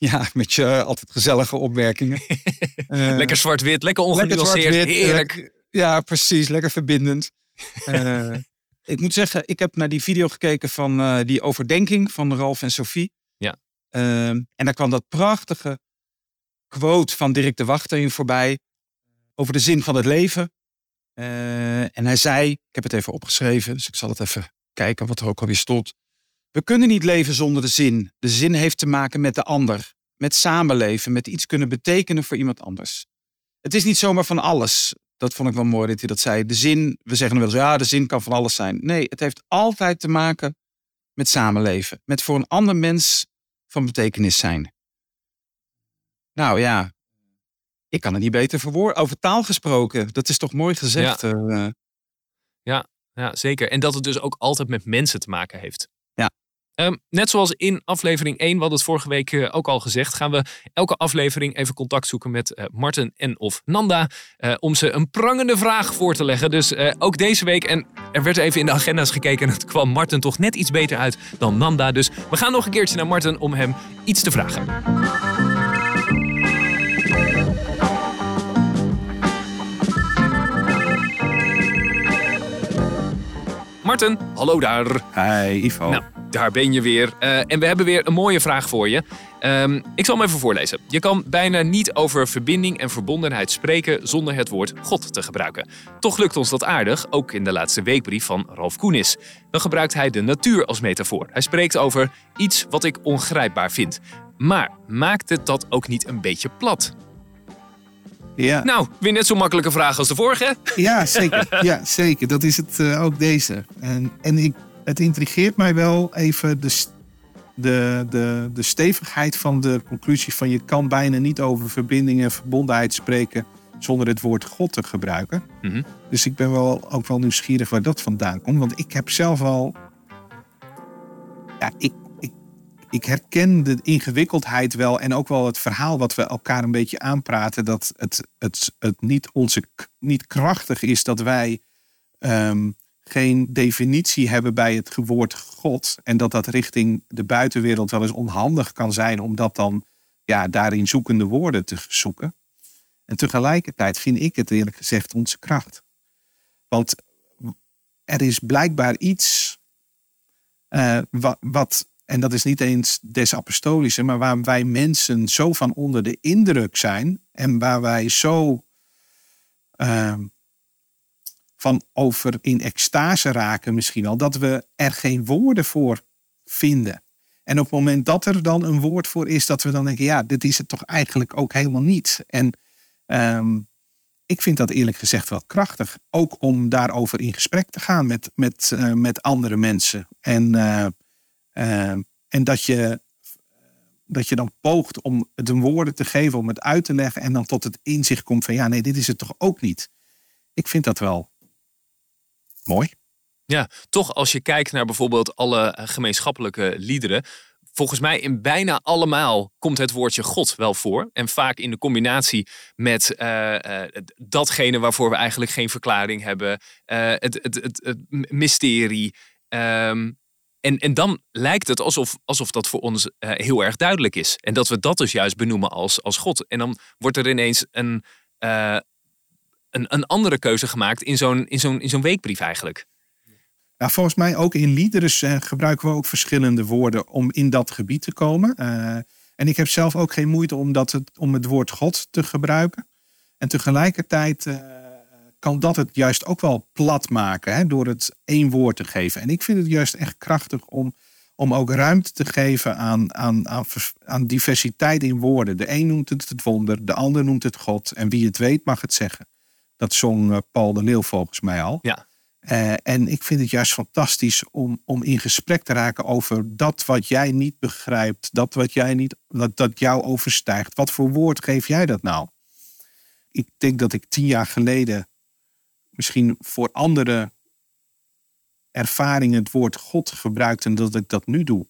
ja, 0.08 0.28
met 0.32 0.52
je 0.52 0.82
altijd 0.82 1.10
gezellige 1.10 1.56
opmerkingen. 1.56 2.20
lekker 3.22 3.36
zwart-wit, 3.36 3.82
lekker 3.82 4.04
ongenuanceerd, 4.04 4.74
heerlijk. 4.74 5.52
Ja, 5.70 6.00
precies. 6.00 6.48
Lekker 6.48 6.70
verbindend. 6.70 7.30
ik 8.84 9.00
moet 9.00 9.12
zeggen, 9.12 9.42
ik 9.44 9.58
heb 9.58 9.76
naar 9.76 9.88
die 9.88 10.02
video 10.02 10.28
gekeken 10.28 10.68
van 10.68 11.22
die 11.24 11.42
overdenking 11.42 12.12
van 12.12 12.36
Ralf 12.36 12.62
en 12.62 12.70
Sophie. 12.70 13.12
Ja. 13.36 13.56
Uh, 13.90 14.28
en 14.28 14.48
daar 14.56 14.74
kwam 14.74 14.90
dat 14.90 15.08
prachtige 15.08 15.78
quote 16.78 17.16
van 17.16 17.32
Dirk 17.32 17.56
de 17.56 17.64
Wachter 17.64 17.98
in 17.98 18.10
voorbij. 18.10 18.58
Over 19.34 19.52
de 19.52 19.58
zin 19.58 19.82
van 19.82 19.94
het 19.94 20.04
leven. 20.04 20.52
Uh, 21.14 21.82
en 21.82 22.06
hij 22.06 22.16
zei, 22.16 22.50
ik 22.50 22.58
heb 22.70 22.84
het 22.84 22.92
even 22.92 23.12
opgeschreven, 23.12 23.74
dus 23.74 23.88
ik 23.88 23.96
zal 23.96 24.08
het 24.08 24.20
even 24.20 24.52
kijken 24.72 25.06
wat 25.06 25.20
er 25.20 25.26
ook 25.26 25.40
alweer 25.40 25.56
stond. 25.56 25.94
We 26.50 26.62
kunnen 26.64 26.88
niet 26.88 27.04
leven 27.04 27.34
zonder 27.34 27.62
de 27.62 27.68
zin. 27.68 28.12
De 28.18 28.28
zin 28.28 28.54
heeft 28.54 28.78
te 28.78 28.86
maken 28.86 29.20
met 29.20 29.34
de 29.34 29.42
ander. 29.42 29.92
Met 30.16 30.34
samenleven, 30.34 31.12
met 31.12 31.26
iets 31.26 31.46
kunnen 31.46 31.68
betekenen 31.68 32.24
voor 32.24 32.36
iemand 32.36 32.60
anders. 32.60 33.06
Het 33.60 33.74
is 33.74 33.84
niet 33.84 33.98
zomaar 33.98 34.24
van 34.24 34.38
alles 34.38 34.92
dat 35.22 35.34
vond 35.34 35.48
ik 35.48 35.54
wel 35.54 35.64
mooi 35.64 35.86
dat 35.88 35.98
hij 35.98 36.08
dat 36.08 36.18
zei. 36.18 36.46
De 36.46 36.54
zin, 36.54 36.98
we 37.02 37.14
zeggen 37.14 37.36
wel 37.36 37.46
eens, 37.46 37.54
ja, 37.54 37.76
de 37.76 37.84
zin 37.84 38.06
kan 38.06 38.22
van 38.22 38.32
alles 38.32 38.54
zijn. 38.54 38.78
Nee, 38.80 39.06
het 39.08 39.20
heeft 39.20 39.42
altijd 39.48 40.00
te 40.00 40.08
maken 40.08 40.56
met 41.12 41.28
samenleven. 41.28 42.00
Met 42.04 42.22
voor 42.22 42.36
een 42.36 42.46
ander 42.46 42.76
mens 42.76 43.26
van 43.66 43.86
betekenis 43.86 44.36
zijn. 44.36 44.72
Nou 46.32 46.60
ja, 46.60 46.92
ik 47.88 48.00
kan 48.00 48.12
het 48.12 48.22
niet 48.22 48.32
beter 48.32 48.58
verwoorden. 48.58 49.02
Over 49.02 49.18
taal 49.18 49.42
gesproken, 49.42 50.08
dat 50.12 50.28
is 50.28 50.38
toch 50.38 50.52
mooi 50.52 50.74
gezegd. 50.74 51.20
Ja. 51.20 51.32
Uh, 51.32 51.68
ja, 52.62 52.86
ja, 53.12 53.36
zeker. 53.36 53.70
En 53.70 53.80
dat 53.80 53.94
het 53.94 54.04
dus 54.04 54.20
ook 54.20 54.36
altijd 54.38 54.68
met 54.68 54.84
mensen 54.84 55.20
te 55.20 55.30
maken 55.30 55.58
heeft. 55.58 55.88
Um, 56.74 57.00
net 57.08 57.30
zoals 57.30 57.50
in 57.50 57.82
aflevering 57.84 58.38
1, 58.38 58.54
we 58.54 58.60
hadden 58.60 58.78
het 58.78 58.86
vorige 58.86 59.08
week 59.08 59.32
uh, 59.32 59.48
ook 59.50 59.68
al 59.68 59.80
gezegd, 59.80 60.14
gaan 60.14 60.30
we 60.30 60.44
elke 60.72 60.94
aflevering 60.94 61.56
even 61.56 61.74
contact 61.74 62.06
zoeken 62.06 62.30
met 62.30 62.52
uh, 62.58 62.64
Marten 62.72 63.12
en 63.16 63.40
of 63.40 63.62
Nanda. 63.64 64.10
Uh, 64.38 64.54
om 64.58 64.74
ze 64.74 64.90
een 64.90 65.10
prangende 65.10 65.56
vraag 65.56 65.94
voor 65.94 66.14
te 66.14 66.24
leggen. 66.24 66.50
Dus 66.50 66.74
ook 66.98 67.16
deze 67.16 67.44
week, 67.44 67.64
en 67.64 67.86
er 68.12 68.22
werd 68.22 68.36
even 68.36 68.60
in 68.60 68.66
de 68.66 68.72
agenda's 68.72 69.10
gekeken 69.10 69.46
en 69.46 69.52
het 69.52 69.64
kwam 69.64 69.88
Marten 69.88 70.20
toch 70.20 70.38
net 70.38 70.54
iets 70.54 70.70
beter 70.70 70.98
uit 70.98 71.18
dan 71.38 71.58
Nanda. 71.58 71.92
Dus 71.92 72.10
we 72.30 72.36
gaan 72.36 72.52
nog 72.52 72.64
een 72.64 72.70
keertje 72.70 72.96
naar 72.96 73.06
Marten 73.06 73.38
om 73.38 73.54
hem 73.54 73.74
iets 74.04 74.22
te 74.22 74.30
vragen. 74.30 75.31
Marten, 83.82 84.18
hallo 84.34 84.60
daar. 84.60 84.86
Hi, 85.14 85.64
Ivo. 85.64 85.90
Nou, 85.90 86.02
daar 86.30 86.50
ben 86.50 86.72
je 86.72 86.80
weer. 86.82 87.12
Uh, 87.20 87.38
en 87.38 87.60
we 87.60 87.66
hebben 87.66 87.86
weer 87.86 88.06
een 88.06 88.12
mooie 88.12 88.40
vraag 88.40 88.68
voor 88.68 88.88
je. 88.88 89.02
Um, 89.40 89.82
ik 89.94 90.04
zal 90.04 90.16
hem 90.16 90.24
even 90.26 90.38
voorlezen. 90.38 90.78
Je 90.88 90.98
kan 90.98 91.24
bijna 91.26 91.62
niet 91.62 91.94
over 91.94 92.28
verbinding 92.28 92.78
en 92.78 92.90
verbondenheid 92.90 93.50
spreken 93.50 94.08
zonder 94.08 94.34
het 94.34 94.48
woord 94.48 94.72
God 94.82 95.12
te 95.12 95.22
gebruiken. 95.22 95.68
Toch 96.00 96.18
lukt 96.18 96.36
ons 96.36 96.50
dat 96.50 96.64
aardig, 96.64 97.06
ook 97.10 97.32
in 97.32 97.44
de 97.44 97.52
laatste 97.52 97.82
weekbrief 97.82 98.24
van 98.24 98.48
Ralf 98.54 98.76
Koenis. 98.76 99.16
Dan 99.50 99.60
gebruikt 99.60 99.94
hij 99.94 100.10
de 100.10 100.22
natuur 100.22 100.64
als 100.64 100.80
metafoor. 100.80 101.26
Hij 101.30 101.42
spreekt 101.42 101.76
over 101.76 102.10
iets 102.36 102.66
wat 102.70 102.84
ik 102.84 102.98
ongrijpbaar 103.02 103.70
vind. 103.70 104.00
Maar 104.38 104.70
maakt 104.86 105.28
het 105.28 105.46
dat 105.46 105.66
ook 105.68 105.88
niet 105.88 106.08
een 106.08 106.20
beetje 106.20 106.48
plat? 106.58 106.94
Ja. 108.36 108.64
Nou, 108.64 108.86
weer 109.00 109.12
net 109.12 109.26
zo'n 109.26 109.38
makkelijke 109.38 109.70
vraag 109.70 109.98
als 109.98 110.08
de 110.08 110.14
vorige. 110.14 110.56
Ja, 110.76 111.06
zeker. 111.06 111.46
Ja, 111.60 111.84
zeker. 111.84 112.28
Dat 112.28 112.42
is 112.42 112.56
het 112.56 112.78
uh, 112.80 113.02
ook 113.02 113.18
deze. 113.18 113.64
En, 113.80 114.12
en 114.20 114.38
ik 114.38 114.54
het 114.84 115.00
intrigeert 115.00 115.56
mij 115.56 115.74
wel 115.74 116.14
even 116.14 116.60
de, 116.60 116.84
de, 117.54 118.06
de, 118.10 118.50
de 118.54 118.62
stevigheid 118.62 119.36
van 119.36 119.60
de 119.60 119.80
conclusie 119.88 120.34
van 120.34 120.50
je 120.50 120.58
kan 120.58 120.88
bijna 120.88 121.18
niet 121.18 121.40
over 121.40 121.70
verbinding 121.70 122.22
en 122.22 122.30
verbondenheid 122.30 122.94
spreken 122.94 123.46
zonder 123.78 124.06
het 124.06 124.20
woord 124.20 124.44
God 124.44 124.72
te 124.72 124.82
gebruiken. 124.82 125.42
Mhm. 125.62 125.82
Dus 126.10 126.26
ik 126.26 126.34
ben 126.34 126.52
wel 126.52 126.92
ook 126.92 127.06
wel 127.06 127.18
nieuwsgierig 127.18 127.70
waar 127.70 127.82
dat 127.82 128.02
vandaan 128.02 128.40
komt. 128.40 128.58
Want 128.58 128.78
ik 128.78 128.92
heb 128.92 129.10
zelf 129.10 129.42
al. 129.42 129.74
Ja, 131.58 131.70
ik, 131.78 131.92
ik, 132.92 133.04
herken 133.04 133.62
de 133.62 133.78
ingewikkeldheid 133.82 134.74
wel 134.74 135.00
en 135.00 135.14
ook 135.14 135.28
wel 135.28 135.46
het 135.46 135.58
verhaal 135.58 135.98
wat 135.98 136.14
we 136.14 136.22
elkaar 136.22 136.64
een 136.64 136.70
beetje 136.70 136.98
aanpraten. 136.98 137.64
Dat 137.64 137.92
het, 137.96 138.28
het, 138.38 138.72
het 138.78 139.00
niet, 139.00 139.30
onze, 139.32 139.64
niet 139.98 140.26
krachtig 140.26 140.82
is 140.82 141.04
dat 141.04 141.20
wij 141.20 141.60
ehm, 142.18 142.70
geen 143.00 143.52
definitie 143.52 144.28
hebben 144.28 144.54
bij 144.54 144.74
het 144.74 144.94
woord 144.94 145.34
God. 145.34 145.96
En 146.02 146.16
dat 146.16 146.30
dat 146.30 146.46
richting 146.46 147.04
de 147.08 147.24
buitenwereld 147.24 147.90
wel 147.90 148.02
eens 148.02 148.10
onhandig 148.10 148.72
kan 148.72 148.92
zijn 148.92 149.20
om 149.20 149.36
dat 149.36 149.56
dan 149.56 149.84
ja, 150.24 150.48
daarin 150.48 150.88
zoekende 150.88 151.24
woorden 151.24 151.64
te 151.64 151.76
zoeken. 151.88 152.34
En 153.04 153.16
tegelijkertijd 153.16 153.98
vind 153.98 154.20
ik 154.20 154.36
het 154.36 154.50
eerlijk 154.50 154.76
gezegd 154.76 155.14
onze 155.14 155.38
kracht. 155.38 155.82
Want 156.68 156.94
er 158.04 158.22
is 158.22 158.38
blijkbaar 158.38 158.98
iets 158.98 159.58
uh, 160.68 160.98
wat, 161.10 161.36
wat, 161.40 161.91
en 162.12 162.20
dat 162.20 162.32
is 162.32 162.42
niet 162.42 162.60
eens 162.60 162.98
des 163.02 163.34
apostolische, 163.34 164.02
maar 164.02 164.18
waar 164.18 164.40
wij 164.40 164.64
mensen 164.64 165.28
zo 165.28 165.52
van 165.52 165.74
onder 165.74 166.02
de 166.02 166.18
indruk 166.20 166.76
zijn 166.76 167.20
en 167.32 167.58
waar 167.58 167.80
wij 167.80 168.08
zo 168.08 168.64
uh, 169.76 170.14
van 171.56 171.82
over 171.92 172.38
in 172.40 172.60
extase 172.60 173.32
raken 173.32 173.74
misschien 173.74 174.02
wel, 174.02 174.16
dat 174.16 174.34
we 174.34 174.66
er 174.74 174.92
geen 174.92 175.24
woorden 175.24 175.64
voor 175.64 176.00
vinden. 176.44 177.02
En 177.44 177.58
op 177.58 177.64
het 177.64 177.72
moment 177.72 178.06
dat 178.06 178.24
er 178.24 178.42
dan 178.42 178.64
een 178.64 178.80
woord 178.80 179.06
voor 179.06 179.28
is, 179.28 179.46
dat 179.46 179.62
we 179.62 179.70
dan 179.70 179.84
denken, 179.84 180.04
ja, 180.04 180.22
dit 180.22 180.44
is 180.44 180.58
het 180.58 180.68
toch 180.68 180.82
eigenlijk 180.84 181.36
ook 181.36 181.52
helemaal 181.52 181.82
niet. 181.82 182.24
En 182.26 182.58
ehm, 183.06 183.58
ik 184.26 184.42
vind 184.42 184.56
dat 184.56 184.70
eerlijk 184.70 184.96
gezegd 184.96 185.28
wel 185.28 185.42
krachtig. 185.46 185.98
Ook 186.10 186.42
om 186.42 186.68
daarover 186.68 187.20
in 187.20 187.34
gesprek 187.34 187.70
te 187.70 187.80
gaan 187.80 188.06
met, 188.06 188.30
met, 188.34 188.70
uh, 188.74 188.92
met 188.92 189.22
andere 189.22 189.56
mensen. 189.56 190.08
En, 190.20 190.54
uh, 190.54 190.86
en 191.52 192.44
dat, 192.44 192.62
je, 192.62 193.00
dat 194.06 194.28
je 194.28 194.36
dan 194.36 194.52
poogt 194.60 195.02
om 195.02 195.30
het 195.34 195.48
een 195.48 195.60
woorden 195.60 195.94
te 195.94 196.04
geven, 196.04 196.38
om 196.38 196.48
het 196.48 196.60
uit 196.60 196.84
te 196.84 196.94
leggen. 196.94 197.22
En 197.22 197.32
dan 197.32 197.44
tot 197.44 197.64
het 197.64 197.78
inzicht 197.82 198.22
komt 198.22 198.44
van 198.44 198.54
ja, 198.54 198.68
nee, 198.68 198.82
dit 198.82 198.96
is 198.96 199.06
het 199.06 199.18
toch 199.18 199.34
ook 199.38 199.60
niet. 199.60 199.90
Ik 200.54 200.68
vind 200.68 200.84
dat 200.84 200.98
wel 200.98 201.30
mooi. 202.64 202.88
Ja, 203.44 203.68
toch 203.88 204.14
als 204.14 204.32
je 204.32 204.40
kijkt 204.40 204.72
naar 204.72 204.84
bijvoorbeeld 204.84 205.36
alle 205.36 205.78
gemeenschappelijke 205.80 206.74
liederen. 206.76 207.24
Volgens 207.72 208.00
mij 208.00 208.18
in 208.18 208.42
bijna 208.42 208.80
allemaal 208.82 209.52
komt 209.58 209.78
het 209.78 209.90
woordje 209.90 210.22
God 210.22 210.54
wel 210.54 210.74
voor. 210.74 211.10
En 211.12 211.28
vaak 211.28 211.58
in 211.58 211.70
de 211.70 211.78
combinatie 211.78 212.48
met 212.74 213.14
uh, 213.16 213.54
uh, 213.54 213.82
datgene 214.14 214.78
waarvoor 214.78 215.10
we 215.10 215.16
eigenlijk 215.16 215.50
geen 215.50 215.68
verklaring 215.68 216.22
hebben. 216.22 216.60
Het, 216.84 217.38
het, 217.42 217.54
het, 217.54 217.96
mysterie. 218.30 219.14
Um, 219.48 220.20
en, 220.62 220.78
en 220.78 220.94
dan 220.94 221.20
lijkt 221.30 221.68
het 221.68 221.80
alsof, 221.80 222.18
alsof 222.24 222.50
dat 222.50 222.68
voor 222.68 222.80
ons 222.80 223.10
heel 223.18 223.64
erg 223.64 223.76
duidelijk 223.76 224.16
is. 224.16 224.36
En 224.40 224.54
dat 224.54 224.68
we 224.68 224.78
dat 224.78 224.96
dus 224.96 225.12
juist 225.12 225.36
benoemen 225.36 225.68
als, 225.68 226.02
als 226.02 226.16
God. 226.16 226.46
En 226.46 226.58
dan 226.58 226.78
wordt 226.98 227.16
er 227.16 227.28
ineens 227.28 227.66
een, 227.70 228.04
een, 228.38 228.82
een 229.70 230.06
andere 230.06 230.38
keuze 230.38 230.66
gemaakt 230.66 231.02
in 231.02 231.16
zo'n 231.16 231.46
in 231.46 231.60
zo'n 231.60 231.80
in 231.80 231.88
zo'n 231.88 232.02
weekbrief 232.02 232.40
eigenlijk. 232.40 232.86
Nou, 233.78 233.92
volgens 233.92 234.14
mij 234.14 234.36
ook 234.36 234.54
in 234.54 234.72
liederen 234.72 235.10
uh, 235.24 235.36
gebruiken 235.40 235.88
we 235.88 235.94
ook 235.94 236.06
verschillende 236.06 236.64
woorden 236.64 237.08
om 237.08 237.32
in 237.32 237.50
dat 237.50 237.70
gebied 237.70 238.02
te 238.02 238.12
komen. 238.12 238.54
En 239.34 239.48
ik 239.48 239.56
heb 239.56 239.68
zelf 239.68 239.96
ook 239.96 240.12
geen 240.12 240.28
moeite 240.28 240.56
om, 240.56 240.72
dat 240.72 240.92
het, 240.92 241.10
om 241.18 241.34
het 241.34 241.44
woord 241.44 241.70
God 241.70 242.06
te 242.10 242.22
gebruiken. 242.22 242.88
En 243.38 243.48
tegelijkertijd 243.48 244.46
kan 245.42 245.60
dat 245.60 245.76
het 245.76 245.88
juist 245.92 246.26
ook 246.26 246.40
wel 246.40 246.68
plat 246.72 247.10
maken 247.10 247.54
hè, 247.54 247.66
door 247.66 247.86
het 247.86 248.16
één 248.24 248.50
woord 248.50 248.76
te 248.76 248.84
geven. 248.84 249.20
En 249.20 249.28
ik 249.28 249.42
vind 249.42 249.58
het 249.58 249.66
juist 249.66 249.94
echt 249.94 250.14
krachtig 250.18 250.66
om, 250.66 250.94
om 251.34 251.54
ook 251.54 251.70
ruimte 251.70 252.12
te 252.12 252.24
geven 252.24 252.76
aan, 252.76 253.14
aan, 253.14 253.48
aan, 253.48 253.64
aan 254.04 254.26
diversiteit 254.26 255.02
in 255.02 255.18
woorden. 255.18 255.56
De 255.56 255.70
een 255.70 255.86
noemt 255.86 256.08
het 256.08 256.28
het 256.28 256.42
wonder, 256.42 256.84
de 256.84 256.94
ander 256.94 257.24
noemt 257.24 257.42
het 257.42 257.56
God. 257.56 257.92
En 257.92 258.08
wie 258.08 258.26
het 258.26 258.38
weet 258.38 258.64
mag 258.64 258.80
het 258.80 258.92
zeggen. 258.92 259.26
Dat 259.76 259.92
zong 259.92 260.40
Paul 260.52 260.72
de 260.72 260.82
Leeuw 260.82 261.02
volgens 261.02 261.40
mij 261.40 261.62
al. 261.62 261.78
Ja. 261.82 262.06
Uh, 262.40 262.72
en 262.82 263.08
ik 263.08 263.22
vind 263.22 263.40
het 263.40 263.50
juist 263.50 263.72
fantastisch 263.72 264.44
om, 264.50 264.82
om 264.84 265.02
in 265.02 265.18
gesprek 265.18 265.62
te 265.62 265.72
raken 265.72 266.04
over 266.04 266.56
dat 266.56 266.84
wat 266.84 267.06
jij 267.06 267.32
niet 267.32 267.58
begrijpt, 267.58 268.28
dat 268.32 268.54
wat 268.54 268.72
jij 268.72 268.94
niet, 268.94 269.16
dat, 269.28 269.56
dat 269.56 269.78
jou 269.78 270.02
overstijgt. 270.02 270.74
Wat 270.74 270.90
voor 270.90 271.10
woord 271.10 271.44
geef 271.44 271.66
jij 271.66 271.86
dat 271.86 272.02
nou? 272.02 272.28
Ik 273.30 273.48
denk 273.58 273.78
dat 273.78 273.92
ik 273.92 274.04
tien 274.08 274.26
jaar 274.26 274.46
geleden 274.46 275.06
misschien 275.92 276.36
voor 276.38 276.68
andere 276.72 277.32
ervaringen 278.70 279.38
het 279.38 279.50
woord 279.50 279.76
God 279.76 280.10
gebruikte 280.10 280.68
en 280.68 280.74
dat 280.74 280.94
ik 280.94 281.08
dat 281.08 281.26
nu 281.26 281.44
doe. 281.44 281.60